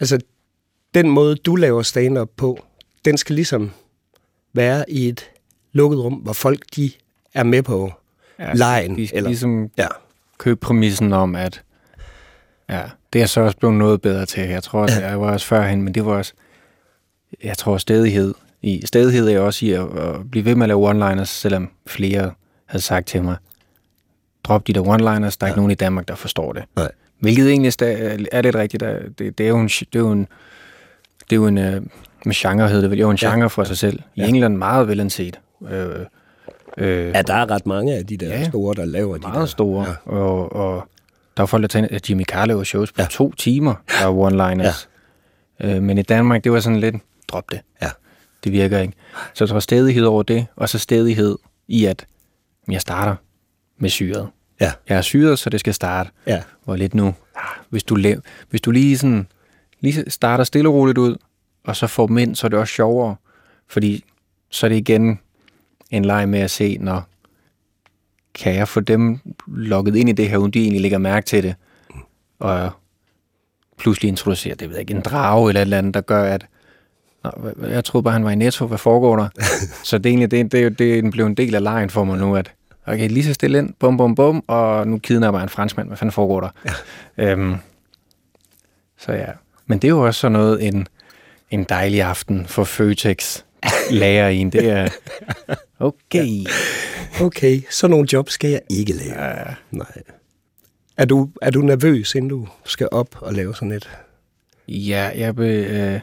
altså 0.00 0.18
den 0.94 1.10
måde, 1.10 1.36
du 1.36 1.56
laver 1.56 1.82
stand-up 1.82 2.28
på, 2.36 2.64
den 3.04 3.16
skal 3.16 3.34
ligesom 3.34 3.70
være 4.54 4.90
i 4.90 5.08
et 5.08 5.30
lukket 5.72 5.98
rum, 5.98 6.14
hvor 6.14 6.32
folk 6.32 6.62
de 6.76 6.90
er 7.34 7.42
med 7.42 7.62
på 7.62 7.92
ja, 8.38 8.52
lejen. 8.54 8.96
de 8.96 9.06
skal 9.06 9.16
eller, 9.16 9.28
ligesom 9.28 9.70
ja, 9.76 9.86
købe 10.38 10.60
præmissen 10.60 11.12
om, 11.12 11.34
at 11.34 11.62
ja, 12.68 12.82
det 13.12 13.22
er 13.22 13.26
så 13.26 13.40
også 13.40 13.56
blevet 13.56 13.76
noget 13.76 14.02
bedre 14.02 14.26
til. 14.26 14.42
Jeg 14.48 14.62
tror, 14.62 14.82
at 14.82 15.02
jeg 15.02 15.20
var 15.20 15.32
også 15.32 15.46
førhen, 15.46 15.82
men 15.82 15.94
det 15.94 16.06
var 16.06 16.12
også, 16.12 16.32
jeg 17.44 17.58
tror, 17.58 17.76
stedighed. 17.76 18.34
I, 18.62 18.86
stedighed 18.86 19.28
er 19.28 19.40
også 19.40 19.66
i 19.66 19.70
at, 19.70 19.98
at 19.98 20.30
blive 20.30 20.44
ved 20.44 20.54
med 20.54 20.62
at 20.64 20.68
lave 20.68 20.90
one-liners, 20.90 21.24
selvom 21.24 21.70
flere 21.86 22.32
havde 22.66 22.82
sagt 22.82 23.06
til 23.06 23.22
mig, 23.22 23.36
drop 24.44 24.66
de 24.66 24.72
der 24.72 24.80
one-liners, 24.80 25.36
der 25.40 25.46
er 25.46 25.46
ikke 25.46 25.58
nogen 25.58 25.70
i 25.70 25.74
Danmark, 25.74 26.08
der 26.08 26.14
forstår 26.14 26.52
det. 26.52 26.64
Nej. 26.76 26.90
Hvilket 27.18 27.50
egentlig 27.50 27.72
er 28.32 28.42
lidt 28.42 28.56
rigtigt. 28.56 28.82
Det, 29.18 29.38
det 29.38 29.40
er 29.40 29.48
jo 29.48 29.60
en, 29.60 29.68
det 29.68 29.94
er 29.94 29.98
jo 29.98 30.12
en, 30.12 30.28
det 31.20 31.32
er 31.32 31.36
jo 31.36 31.46
en, 31.46 31.58
øh, 31.58 31.82
med 32.24 32.34
genre 32.34 32.68
hedder 32.68 32.80
det 32.80 32.90
vel, 32.90 32.98
jo 32.98 33.10
en 33.10 33.16
genre 33.16 33.50
for 33.50 33.64
sig 33.64 33.78
selv. 33.78 34.02
I 34.14 34.20
England 34.20 34.56
meget 34.56 34.88
velanset. 34.88 35.40
Øh, 35.62 36.06
øh, 36.78 37.06
ja, 37.08 37.22
der 37.22 37.34
er 37.34 37.50
ret 37.50 37.66
mange 37.66 37.94
af 37.94 38.06
de 38.06 38.16
der 38.16 38.28
Ja. 38.28 38.48
store, 38.48 38.74
der 38.74 38.84
laver 38.84 39.16
de 39.16 39.22
der. 39.22 39.46
store. 39.46 39.86
Ja. 40.06 40.12
Og, 40.12 40.52
og 40.52 40.88
der 41.36 41.42
er 41.42 41.46
folk, 41.46 41.62
der 41.62 41.68
tænker, 41.68 41.96
at 41.96 42.10
Jimmy 42.10 42.24
Carr 42.24 42.46
laver 42.46 42.64
shows 42.64 42.92
på 42.92 43.02
ja. 43.02 43.06
to 43.10 43.32
timer, 43.32 43.74
der 44.00 44.06
er 44.06 44.12
one-liners. 44.28 44.88
Ja. 45.60 45.76
Øh, 45.76 45.82
men 45.82 45.98
i 45.98 46.02
Danmark, 46.02 46.44
det 46.44 46.52
var 46.52 46.60
sådan 46.60 46.80
lidt, 46.80 46.94
drop 47.28 47.50
det. 47.50 47.60
Ja. 47.82 47.88
Det 48.44 48.52
virker 48.52 48.78
ikke. 48.78 48.94
Så 49.34 49.44
jeg 49.44 49.48
tror 49.48 49.60
stedighed 49.60 50.04
over 50.04 50.22
det, 50.22 50.46
og 50.56 50.68
så 50.68 50.78
stedighed 50.78 51.38
i, 51.68 51.84
at 51.84 52.06
jeg 52.70 52.80
starter 52.80 53.14
med 53.78 53.90
syret. 53.90 54.28
Ja, 54.60 54.72
Jeg 54.88 54.96
er 54.98 55.02
syret, 55.02 55.38
så 55.38 55.50
det 55.50 55.60
skal 55.60 55.74
starte. 55.74 56.10
ja, 56.26 56.42
Hvor 56.64 56.76
lidt 56.76 56.94
nu, 56.94 57.14
hvis 57.70 57.84
du, 57.84 57.94
lav, 57.94 58.16
hvis 58.50 58.60
du 58.60 58.70
lige, 58.70 58.98
sådan, 58.98 59.26
lige 59.80 60.10
starter 60.10 60.44
stille 60.44 60.68
og 60.68 60.74
roligt 60.74 60.98
ud, 60.98 61.16
og 61.64 61.76
så 61.76 61.86
får 61.86 62.06
dem 62.06 62.18
ind, 62.18 62.36
så 62.36 62.46
er 62.46 62.48
det 62.48 62.58
også 62.58 62.74
sjovere. 62.74 63.16
Fordi 63.68 64.04
så 64.50 64.66
er 64.66 64.68
det 64.68 64.76
igen 64.76 65.20
en 65.90 66.04
leg 66.04 66.28
med 66.28 66.40
at 66.40 66.50
se, 66.50 66.78
når 66.80 67.02
kan 68.34 68.54
jeg 68.54 68.68
få 68.68 68.80
dem 68.80 69.18
lukket 69.46 69.96
ind 69.96 70.08
i 70.08 70.12
det 70.12 70.28
her, 70.28 70.36
uden 70.36 70.50
de 70.50 70.62
egentlig 70.62 70.80
lægger 70.82 70.98
mærke 70.98 71.26
til 71.26 71.42
det, 71.42 71.54
og 72.38 72.70
pludselig 73.78 74.08
introducere, 74.08 74.54
det 74.54 74.68
ved 74.68 74.76
jeg 74.76 74.80
ikke, 74.80 74.94
en 74.94 75.00
drage 75.00 75.48
eller 75.48 75.60
et 75.60 75.64
eller 75.64 75.78
andet, 75.78 75.94
der 75.94 76.00
gør, 76.00 76.22
at 76.22 76.46
Nå, 77.24 77.30
jeg 77.68 77.84
troede 77.84 78.04
bare, 78.04 78.12
han 78.12 78.24
var 78.24 78.30
i 78.30 78.34
Netto. 78.34 78.66
Hvad 78.66 78.78
foregår 78.78 79.16
der? 79.16 79.28
så 79.84 79.98
det 79.98 80.06
er 80.06 80.10
egentlig, 80.10 80.30
det, 80.30 80.52
det, 80.52 80.78
det 80.78 81.10
blev 81.10 81.26
en 81.26 81.34
del 81.34 81.54
af 81.54 81.62
lejen 81.62 81.90
for 81.90 82.04
mig 82.04 82.18
nu, 82.18 82.36
at 82.36 82.52
okay, 82.86 83.08
lige 83.08 83.24
så 83.24 83.34
stille 83.34 83.58
ind, 83.58 83.74
bum, 83.78 83.96
bum, 83.96 84.14
bum, 84.14 84.44
og 84.46 84.88
nu 84.88 84.98
kidnapper 84.98 85.40
jeg 85.40 85.42
en 85.42 85.48
franskmand. 85.48 85.88
Hvad 85.88 85.96
fanden 85.96 86.12
foregår 86.12 86.40
der? 86.40 86.48
Ja. 87.18 87.24
Øhm, 87.24 87.56
så 88.98 89.12
ja. 89.12 89.26
Men 89.66 89.78
det 89.78 89.88
er 89.88 89.92
jo 89.92 90.06
også 90.06 90.20
sådan 90.20 90.32
noget, 90.32 90.66
en, 90.66 90.86
en 91.50 91.64
dejlig 91.64 92.02
aften 92.02 92.46
for 92.46 92.64
Føtex 92.64 93.42
lager 93.90 94.28
en. 94.28 94.52
Det 94.52 94.70
er 94.70 94.88
okay. 95.78 96.44
Okay, 97.20 97.62
så 97.70 97.88
nogle 97.88 98.08
jobs 98.12 98.32
skal 98.32 98.50
jeg 98.50 98.60
ikke 98.70 98.92
lave. 98.92 99.22
Ja. 99.22 99.44
Nej. 99.70 100.02
Er 100.96 101.04
du, 101.04 101.30
er 101.42 101.50
du 101.50 101.60
nervøs, 101.60 102.14
inden 102.14 102.28
du 102.28 102.48
skal 102.64 102.88
op 102.92 103.16
og 103.20 103.34
lave 103.34 103.54
sådan 103.54 103.72
et? 103.72 103.90
Ja, 104.68 105.10
jeg, 105.16 105.36
be, 105.36 105.46
øh, 105.46 106.00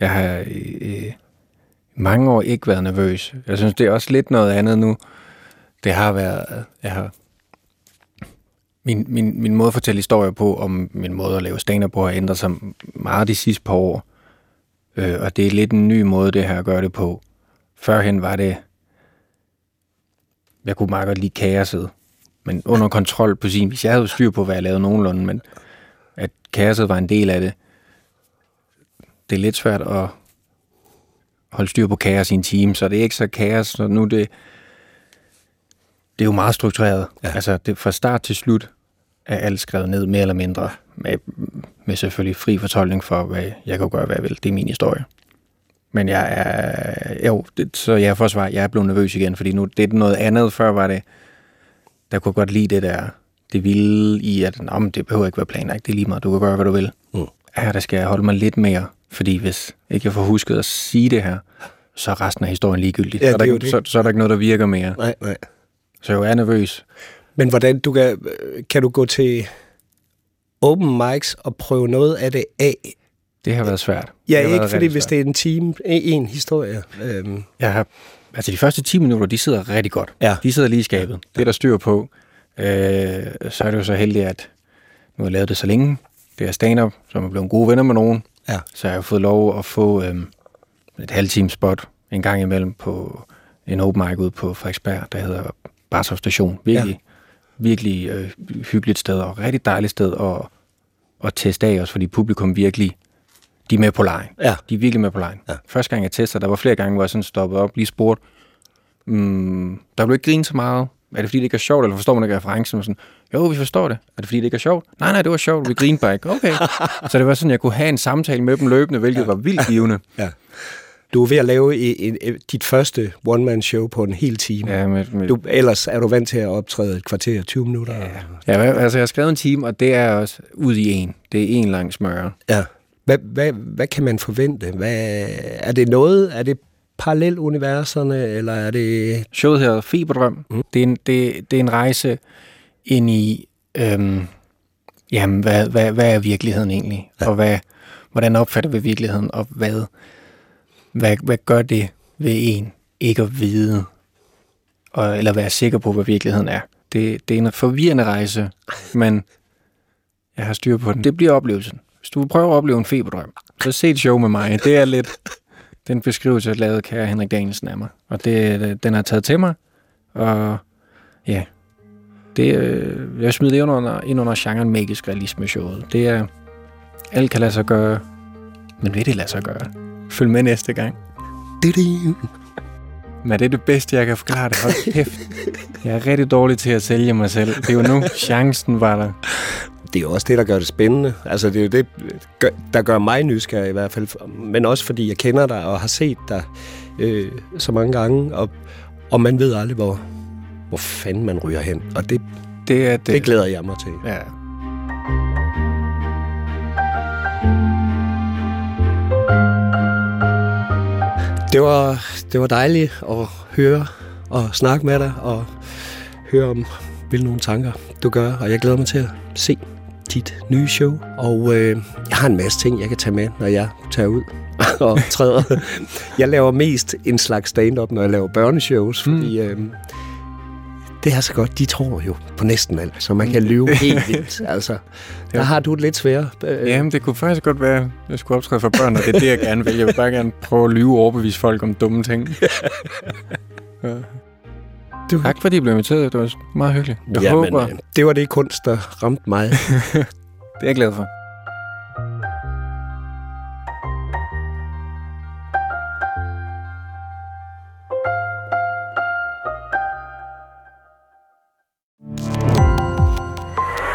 jeg 0.00 0.10
har 0.10 0.44
øh, 0.80 1.12
mange 1.94 2.30
år 2.30 2.42
ikke 2.42 2.66
været 2.66 2.82
nervøs. 2.82 3.34
Jeg 3.46 3.58
synes, 3.58 3.74
det 3.74 3.86
er 3.86 3.90
også 3.90 4.10
lidt 4.10 4.30
noget 4.30 4.52
andet 4.52 4.78
nu. 4.78 4.96
Det 5.84 5.94
har 5.94 6.12
været... 6.12 6.64
Jeg 6.82 6.92
har, 6.92 7.14
min, 8.84 9.06
min, 9.08 9.42
min 9.42 9.54
måde 9.54 9.66
at 9.66 9.72
fortælle 9.72 9.98
historier 9.98 10.30
på, 10.30 10.56
om 10.56 10.90
min 10.94 11.12
måde 11.12 11.36
at 11.36 11.42
lave 11.42 11.58
stand 11.58 11.90
på, 11.90 12.06
har 12.06 12.12
ændret 12.12 12.38
sig 12.38 12.50
meget 12.94 13.28
de 13.28 13.34
sidste 13.34 13.62
par 13.62 13.74
år. 13.74 14.04
Øh, 14.96 15.20
og 15.20 15.36
det 15.36 15.46
er 15.46 15.50
lidt 15.50 15.72
en 15.72 15.88
ny 15.88 16.02
måde, 16.02 16.30
det 16.30 16.48
her 16.48 16.58
at 16.58 16.64
gøre 16.64 16.82
det 16.82 16.92
på. 16.92 17.22
Førhen 17.74 18.22
var 18.22 18.36
det... 18.36 18.56
Jeg 20.64 20.76
kunne 20.76 20.90
meget 20.90 21.06
godt 21.06 21.18
lide 21.18 21.30
kaoset, 21.30 21.90
men 22.44 22.62
under 22.64 22.88
kontrol 22.88 23.36
på 23.36 23.48
sin 23.48 23.70
vis. 23.70 23.84
Jeg 23.84 23.92
havde 23.92 24.08
styr 24.08 24.30
på, 24.30 24.44
hvad 24.44 24.54
jeg 24.54 24.62
lavede 24.62 24.80
nogenlunde, 24.80 25.24
men 25.24 25.42
at 26.16 26.30
kaoset 26.52 26.88
var 26.88 26.98
en 26.98 27.08
del 27.08 27.30
af 27.30 27.40
det. 27.40 27.52
Det 29.30 29.36
er 29.36 29.40
lidt 29.40 29.56
svært 29.56 29.82
at 29.82 30.08
holde 31.52 31.70
styr 31.70 31.86
på 31.86 31.96
kaos 31.96 32.30
i 32.30 32.34
en 32.34 32.42
team, 32.42 32.74
så 32.74 32.88
det 32.88 32.98
er 32.98 33.02
ikke 33.02 33.16
så 33.16 33.26
kaos, 33.26 33.66
så 33.66 33.86
nu 33.86 34.04
det, 34.04 34.28
det 36.18 36.24
er 36.24 36.24
jo 36.24 36.32
meget 36.32 36.54
struktureret. 36.54 37.06
Ja. 37.22 37.32
Altså 37.34 37.56
det, 37.56 37.78
fra 37.78 37.92
start 37.92 38.22
til 38.22 38.36
slut 38.36 38.70
er 39.26 39.36
alt 39.36 39.60
skrevet 39.60 39.88
ned 39.88 40.06
mere 40.06 40.22
eller 40.22 40.34
mindre, 40.34 40.70
med, 40.96 41.18
med 41.84 41.96
selvfølgelig 41.96 42.36
fri 42.36 42.58
fortolkning 42.58 43.04
for, 43.04 43.22
hvad 43.22 43.50
jeg 43.66 43.78
kan 43.78 43.90
gøre, 43.90 44.06
hvad 44.06 44.16
jeg 44.16 44.22
vil. 44.22 44.38
Det 44.42 44.48
er 44.48 44.52
min 44.52 44.68
historie. 44.68 45.04
Men 45.92 46.08
jeg 46.08 46.28
er, 46.36 47.26
jo, 47.26 47.44
det, 47.56 47.76
så 47.76 47.92
jeg 47.92 48.16
får 48.16 48.28
svar, 48.28 48.46
jeg 48.46 48.64
er 48.64 48.68
blevet 48.68 48.86
nervøs 48.86 49.14
igen, 49.14 49.36
fordi 49.36 49.52
nu 49.52 49.64
det 49.64 49.92
er 49.92 49.96
noget 49.96 50.14
andet. 50.14 50.52
Før 50.52 50.68
var 50.68 50.86
det, 50.86 51.02
der 52.12 52.18
kunne 52.18 52.32
godt 52.32 52.50
lide 52.50 52.74
det 52.74 52.82
der, 52.82 53.08
det 53.52 53.64
vilde 53.64 54.22
i, 54.22 54.42
at 54.42 54.62
Nå, 54.62 54.90
det 54.94 55.06
behøver 55.06 55.26
ikke 55.26 55.38
være 55.38 55.46
planlagt, 55.46 55.86
det 55.86 55.92
er 55.92 55.96
lige 55.96 56.06
meget, 56.06 56.22
du 56.22 56.30
kan 56.30 56.40
gøre, 56.40 56.56
hvad 56.56 56.64
du 56.64 56.70
vil. 56.70 56.90
Mm. 57.14 57.20
Ja, 57.58 57.72
der 57.72 57.80
skal 57.80 57.96
jeg 57.96 58.06
holde 58.06 58.24
mig 58.24 58.34
lidt 58.34 58.56
mere, 58.56 58.86
fordi 59.10 59.36
hvis 59.36 59.74
ikke 59.90 60.06
jeg 60.06 60.12
får 60.12 60.22
husket 60.22 60.58
at 60.58 60.64
sige 60.64 61.08
det 61.08 61.22
her, 61.22 61.38
så 61.94 62.10
er 62.10 62.20
resten 62.20 62.44
af 62.44 62.48
historien 62.48 62.80
ligegyldigt. 62.80 63.22
Ja, 63.22 63.30
så, 63.30 63.34
er 63.34 63.38
der 63.38 63.58
det 63.58 63.64
er 63.64 63.70
så, 63.70 63.80
så 63.84 63.98
er 63.98 64.02
der 64.02 64.10
ikke 64.10 64.18
noget, 64.18 64.30
der 64.30 64.36
virker 64.36 64.66
mere. 64.66 64.94
Nej, 64.98 65.14
nej. 65.20 65.36
Så 66.02 66.22
jeg 66.22 66.30
er 66.30 66.34
nervøs. 66.34 66.84
Men 67.36 67.48
hvordan 67.48 67.78
du 67.78 67.92
kan, 67.92 68.18
kan 68.70 68.82
du 68.82 68.88
gå 68.88 69.04
til 69.04 69.46
open 70.60 70.98
mics 70.98 71.34
og 71.34 71.56
prøve 71.56 71.88
noget 71.88 72.14
af 72.14 72.32
det 72.32 72.44
af? 72.58 72.74
Det 73.44 73.54
har 73.56 73.64
været 73.64 73.80
svært. 73.80 74.12
Ja, 74.28 74.38
ikke 74.40 74.50
været 74.50 74.70
fordi 74.70 74.86
hvis 74.86 75.02
svært. 75.04 75.10
det 75.10 75.20
er 75.20 75.24
en 75.24 75.34
time, 75.34 75.74
en 75.84 76.26
historie. 76.26 76.82
Øhm, 77.02 77.44
Jeg 77.60 77.72
har, 77.72 77.86
altså 78.34 78.50
de 78.52 78.56
første 78.56 78.82
10 78.82 78.98
minutter, 78.98 79.26
de 79.26 79.38
sidder 79.38 79.68
rigtig 79.68 79.92
godt. 79.92 80.12
Ja. 80.20 80.36
De 80.42 80.52
sidder 80.52 80.68
lige 80.68 80.80
i 80.80 80.82
skabet. 80.82 81.18
Det 81.34 81.40
er 81.40 81.44
der 81.44 81.52
styr 81.52 81.76
på. 81.76 82.08
Øh, 82.58 82.66
så 83.50 83.64
er 83.64 83.70
det 83.70 83.78
jo 83.78 83.84
så 83.84 83.94
heldigt, 83.94 84.24
at 84.26 84.50
nu 85.18 85.22
har 85.22 85.26
jeg 85.26 85.32
lavet 85.32 85.48
det 85.48 85.56
så 85.56 85.66
længe. 85.66 85.96
Det 86.38 86.48
er 86.48 86.52
stand-up, 86.52 86.92
så 87.12 87.18
er 87.18 87.28
blevet 87.28 87.50
gode 87.50 87.68
venner 87.68 87.82
med 87.82 87.94
nogen. 87.94 88.22
Ja. 88.48 88.58
Så 88.74 88.88
jeg 88.88 88.94
har 88.94 89.00
fået 89.00 89.20
lov 89.22 89.58
at 89.58 89.64
få 89.64 90.02
øhm, 90.02 90.26
et 91.02 91.10
halvt 91.10 91.30
time 91.30 91.50
spot 91.50 91.88
en 92.10 92.22
gang 92.22 92.42
imellem 92.42 92.72
på 92.72 93.22
en 93.66 93.80
open 93.80 94.08
mic 94.08 94.18
ude 94.18 94.30
på 94.30 94.54
Frederiksberg, 94.54 95.12
der 95.12 95.18
hedder 95.18 95.42
Barshof 95.90 96.18
Station. 96.18 96.58
Virkelig, 96.64 97.00
ja. 97.05 97.05
Virkelig 97.58 98.08
øh, 98.08 98.30
hyggeligt 98.72 98.98
sted 98.98 99.18
og 99.20 99.38
rigtig 99.38 99.64
dejligt 99.64 99.90
sted 99.90 100.14
at, 100.20 100.48
at 101.24 101.32
teste 101.36 101.66
af 101.66 101.80
også, 101.80 101.92
fordi 101.92 102.06
publikum 102.06 102.56
virkelig, 102.56 102.96
de 103.70 103.74
er 103.74 103.78
med 103.78 103.92
på 103.92 104.02
lejen. 104.02 104.28
Ja. 104.42 104.54
De 104.68 104.74
er 104.74 104.78
virkelig 104.78 105.00
med 105.00 105.10
på 105.10 105.18
lejen. 105.18 105.40
Ja. 105.48 105.54
Første 105.68 105.90
gang 105.90 106.02
jeg 106.02 106.12
tester, 106.12 106.38
der 106.38 106.46
var 106.46 106.56
flere 106.56 106.76
gange, 106.76 106.94
hvor 106.94 107.02
jeg 107.02 107.10
sådan 107.10 107.22
stoppede 107.22 107.60
op, 107.60 107.70
lige 107.76 107.86
spurgte, 107.86 108.22
mm, 109.06 109.80
der 109.98 110.06
blev 110.06 110.14
ikke 110.14 110.24
grinet 110.24 110.46
så 110.46 110.56
meget. 110.56 110.88
Er 111.16 111.20
det 111.20 111.30
fordi, 111.30 111.38
det 111.38 111.44
ikke 111.44 111.54
er 111.54 111.58
sjovt, 111.58 111.84
eller 111.84 111.96
forstår 111.96 112.14
man 112.14 112.22
ikke 112.22 112.36
referencen? 112.36 112.78
Og 112.78 112.84
Sådan, 112.84 112.96
jo, 113.34 113.44
vi 113.44 113.56
forstår 113.56 113.88
det. 113.88 113.94
Er 113.94 114.20
det 114.20 114.26
fordi, 114.26 114.36
det 114.36 114.44
ikke 114.44 114.54
er 114.54 114.58
sjovt? 114.58 114.86
Nej, 115.00 115.12
nej, 115.12 115.22
det 115.22 115.30
var 115.30 115.36
sjovt. 115.36 115.68
Vi 115.68 115.74
grinede 115.74 116.00
bare 116.00 116.14
ikke. 116.14 116.30
Okay. 116.30 116.52
så 117.10 117.18
det 117.18 117.26
var 117.26 117.34
sådan, 117.34 117.50
jeg 117.50 117.60
kunne 117.60 117.72
have 117.72 117.88
en 117.88 117.98
samtale 117.98 118.42
med 118.42 118.56
dem 118.56 118.68
løbende, 118.68 118.98
hvilket 118.98 119.20
ja. 119.20 119.26
var 119.26 119.34
vildt 119.34 119.66
givende. 119.66 119.98
ja. 120.18 120.28
Du 121.16 121.22
er 121.22 121.26
ved 121.26 121.36
at 121.36 121.44
lave 121.44 121.76
en, 121.76 122.16
en, 122.20 122.34
dit 122.52 122.64
første 122.64 123.12
one-man-show 123.26 123.86
på 123.86 124.04
en 124.04 124.12
hel 124.12 124.36
time. 124.36 124.72
Ja, 124.72 124.86
med, 124.86 125.04
med, 125.12 125.28
Du, 125.28 125.38
ellers 125.48 125.86
er 125.88 126.00
du 126.00 126.08
vant 126.08 126.28
til 126.28 126.38
at 126.38 126.48
optræde 126.48 126.96
et 126.96 127.04
kvarter, 127.04 127.42
20 127.42 127.64
minutter. 127.64 127.94
Ja. 128.46 128.62
ja, 128.62 128.72
altså 128.72 128.98
jeg 128.98 129.02
har 129.02 129.06
skrevet 129.06 129.30
en 129.30 129.36
time, 129.36 129.66
og 129.66 129.80
det 129.80 129.94
er 129.94 130.10
også 130.10 130.38
ud 130.54 130.74
i 130.74 130.90
en. 130.92 131.14
Det 131.32 131.42
er 131.42 131.46
en 131.48 131.68
lang 131.68 131.92
smøre. 131.92 132.30
ja. 132.48 132.64
Hvad, 133.04 133.18
hvad, 133.22 133.52
hvad 133.52 133.86
kan 133.86 134.04
man 134.04 134.18
forvente? 134.18 134.70
Hvad, 134.70 135.26
er 135.40 135.72
det 135.72 135.88
noget? 135.88 136.38
Er 136.38 136.42
det 136.42 136.58
paralleluniverserne, 136.98 138.26
eller 138.26 138.52
er 138.52 138.70
det... 138.70 139.24
Showet 139.32 139.60
hedder 139.60 139.80
Feberdrøm. 139.80 140.44
Mm. 140.50 140.62
Det, 140.74 140.78
er 140.78 140.82
en, 140.82 140.96
det, 141.06 141.50
det 141.50 141.56
er 141.56 141.60
en 141.60 141.72
rejse 141.72 142.18
ind 142.84 143.10
i, 143.10 143.48
øhm, 143.74 144.26
jamen, 145.12 145.40
hvad, 145.40 145.68
hvad, 145.68 145.92
hvad 145.92 146.14
er 146.14 146.18
virkeligheden 146.18 146.70
egentlig? 146.70 147.10
Ja. 147.20 147.28
Og 147.28 147.34
hvad, 147.34 147.58
hvordan 148.12 148.36
opfatter 148.36 148.70
vi 148.70 148.78
virkeligheden? 148.78 149.30
Og 149.32 149.46
hvad, 149.50 149.82
hvad, 150.96 151.16
hvad 151.22 151.38
gør 151.44 151.62
det 151.62 151.88
ved 152.18 152.34
en 152.34 152.72
ikke 153.00 153.22
at 153.22 153.40
vide, 153.40 153.84
og, 154.92 155.18
eller 155.18 155.32
være 155.32 155.50
sikker 155.50 155.78
på, 155.78 155.92
hvad 155.92 156.04
virkeligheden 156.04 156.48
er? 156.48 156.60
Det, 156.92 157.28
det 157.28 157.34
er 157.34 157.38
en 157.38 157.52
forvirrende 157.52 158.04
rejse, 158.04 158.50
men 158.94 159.24
jeg 160.36 160.46
har 160.46 160.52
styr 160.52 160.76
på 160.76 160.92
den. 160.92 161.04
Det 161.04 161.16
bliver 161.16 161.32
oplevelsen. 161.32 161.80
Hvis 162.00 162.10
du 162.10 162.26
prøver 162.26 162.52
at 162.52 162.56
opleve 162.56 162.78
en 162.78 162.84
feberdrøm, 162.84 163.32
så 163.62 163.72
se 163.72 163.90
et 163.90 163.98
show 163.98 164.18
med 164.18 164.28
mig. 164.28 164.64
Det 164.64 164.76
er 164.76 164.84
lidt 164.84 165.08
den 165.88 166.00
beskrivelse, 166.00 166.48
jeg 166.48 166.58
lavede 166.58 166.82
kære 166.82 167.06
Henrik 167.06 167.30
Danielsen 167.30 167.68
af 167.68 167.78
mig. 167.78 167.88
Og 168.08 168.24
det, 168.24 168.82
den 168.82 168.94
har 168.94 169.02
taget 169.02 169.24
til 169.24 169.40
mig, 169.40 169.54
og 170.14 170.56
ja, 171.26 171.44
det, 172.36 172.56
øh, 172.56 173.22
jeg 173.22 173.34
smider 173.34 173.50
det 173.50 173.62
ind 173.62 173.70
under, 173.70 174.00
ind 174.00 174.20
under 174.20 174.34
genren 174.36 174.70
magisk 174.70 175.08
realisme 175.08 175.48
showet. 175.48 175.86
Det 175.92 176.08
er, 176.08 176.26
alt 177.12 177.30
kan 177.30 177.40
lade 177.40 177.52
sig 177.52 177.64
gøre, 177.64 178.00
men 178.82 178.94
vil 178.94 179.06
det 179.06 179.16
lade 179.16 179.28
sig 179.28 179.42
gøre? 179.42 179.85
Følg 180.10 180.30
med 180.30 180.42
næste 180.42 180.72
gang. 180.72 180.94
Men 183.24 183.38
det 183.38 183.44
er 183.44 183.48
det 183.48 183.62
bedste, 183.62 183.96
jeg 183.96 184.06
kan 184.06 184.16
forklare 184.16 184.48
det. 184.48 184.62
Hold 184.62 184.92
kæft. 184.92 185.20
Jeg 185.84 185.94
er 185.94 186.06
rigtig 186.06 186.30
dårlig 186.30 186.58
til 186.58 186.70
at 186.70 186.82
sælge 186.82 187.12
mig 187.14 187.30
selv. 187.30 187.54
Det 187.54 187.70
er 187.70 187.74
jo 187.74 187.82
nu, 187.82 188.02
chancen 188.16 188.80
var 188.80 188.96
der. 188.96 189.12
Det 189.92 189.96
er 189.96 190.00
jo 190.00 190.10
også 190.12 190.24
det, 190.28 190.38
der 190.38 190.44
gør 190.44 190.58
det 190.58 190.66
spændende. 190.66 191.14
Altså, 191.24 191.50
det 191.50 191.56
er 191.56 191.62
jo 191.62 191.68
det, 191.68 191.86
der 192.74 192.82
gør 192.82 192.98
mig 192.98 193.22
nysgerrig 193.22 193.68
i 193.68 193.72
hvert 193.72 193.92
fald. 193.92 194.08
Men 194.44 194.66
også 194.66 194.84
fordi 194.84 195.08
jeg 195.08 195.16
kender 195.16 195.46
dig 195.46 195.64
og 195.64 195.80
har 195.80 195.88
set 195.88 196.18
dig 196.28 196.42
øh, 196.98 197.30
så 197.58 197.72
mange 197.72 197.92
gange. 197.92 198.34
Og, 198.36 198.50
og 199.10 199.20
man 199.20 199.38
ved 199.38 199.54
aldrig, 199.54 199.74
hvor, 199.74 200.00
hvor 200.68 200.78
fanden 200.78 201.24
man 201.24 201.38
ryger 201.38 201.60
hen. 201.60 201.82
Og 201.96 202.10
det, 202.10 202.20
Det 202.68 202.88
er 202.88 202.96
det. 202.96 203.06
det 203.06 203.22
glæder 203.22 203.46
jeg 203.46 203.64
mig 203.64 203.76
til. 203.84 203.92
Ja. 204.10 204.16
Det 211.56 211.64
var, 211.64 212.04
det 212.32 212.40
var 212.40 212.46
dejligt 212.46 213.02
at 213.10 213.26
høre 213.56 213.86
og 214.30 214.48
snakke 214.52 214.86
med 214.86 214.98
dig 214.98 215.12
og 215.22 215.44
høre 216.30 216.44
om, 216.44 216.64
hvilke 217.08 217.24
nogle 217.24 217.40
tanker 217.40 217.72
du 218.02 218.10
gør. 218.10 218.32
Og 218.32 218.50
jeg 218.50 218.60
glæder 218.60 218.76
mig 218.76 218.86
til 218.86 218.98
at 218.98 219.08
se 219.34 219.58
dit 220.14 220.36
nye 220.50 220.68
show. 220.68 220.98
Og 221.18 221.54
øh, 221.54 221.76
jeg 222.08 222.16
har 222.16 222.28
en 222.28 222.36
masse 222.36 222.58
ting, 222.58 222.80
jeg 222.80 222.88
kan 222.88 222.96
tage 222.96 223.14
med, 223.14 223.28
når 223.40 223.46
jeg 223.46 223.68
tager 223.90 224.06
ud 224.06 224.22
og 224.80 224.98
træder. 225.10 225.42
Jeg 226.18 226.28
laver 226.28 226.50
mest 226.50 226.94
en 227.04 227.18
slags 227.18 227.50
stand-up, 227.50 227.92
når 227.92 228.02
jeg 228.02 228.10
laver 228.10 228.28
børneshows, 228.28 229.02
fordi 229.02 229.40
øh, 229.40 229.58
det 231.06 231.14
er 231.14 231.20
så 231.20 231.32
godt. 231.34 231.58
De 231.58 231.64
tror 231.64 232.02
jo 232.06 232.16
på 232.36 232.44
næsten 232.44 232.78
alt, 232.78 233.02
så 233.02 233.14
man 233.14 233.30
kan 233.30 233.42
lyve 233.42 233.74
helt 233.84 234.08
vildt. 234.08 234.42
Altså, 234.46 234.78
der 235.32 235.42
har 235.42 235.60
du 235.60 235.74
det 235.74 235.80
lidt 235.80 235.96
sværere. 235.96 236.28
Øh, 236.44 236.68
Jamen, 236.68 236.92
det 236.92 237.02
kunne 237.02 237.16
faktisk 237.16 237.42
godt 237.42 237.60
være, 237.60 237.76
at 237.82 237.88
jeg 238.08 238.18
skulle 238.18 238.36
optræde 238.36 238.60
for 238.60 238.68
børn, 238.68 238.96
og 238.96 239.02
det 239.02 239.16
er 239.16 239.18
det, 239.18 239.26
jeg 239.26 239.38
gerne 239.38 239.64
vil. 239.64 239.76
Jeg 239.76 239.86
vil 239.86 239.94
bare 239.94 240.10
gerne 240.10 240.32
prøve 240.42 240.64
at 240.64 240.70
lyve 240.70 240.92
og 240.92 240.98
overbevise 240.98 241.38
folk 241.38 241.62
om 241.62 241.74
dumme 241.74 242.02
ting. 242.02 242.28
ja. 243.82 243.94
du, 245.10 245.22
Tak 245.22 245.36
fordi 245.42 245.56
I 245.56 245.60
blev 245.60 245.72
inviteret. 245.72 246.12
Det 246.12 246.20
var 246.20 246.32
meget 246.54 246.74
hyggeligt. 246.74 246.98
Jeg 247.14 247.22
Jamen, 247.22 247.44
håber, 247.44 247.62
øh, 247.62 247.72
det 247.96 248.06
var 248.06 248.12
det 248.12 248.28
kunst, 248.28 248.58
der 248.64 248.76
ramte 249.02 249.22
mig. 249.26 249.50
det 249.92 250.62
er 250.62 250.66
jeg 250.66 250.74
glad 250.74 250.92
for. 250.92 251.06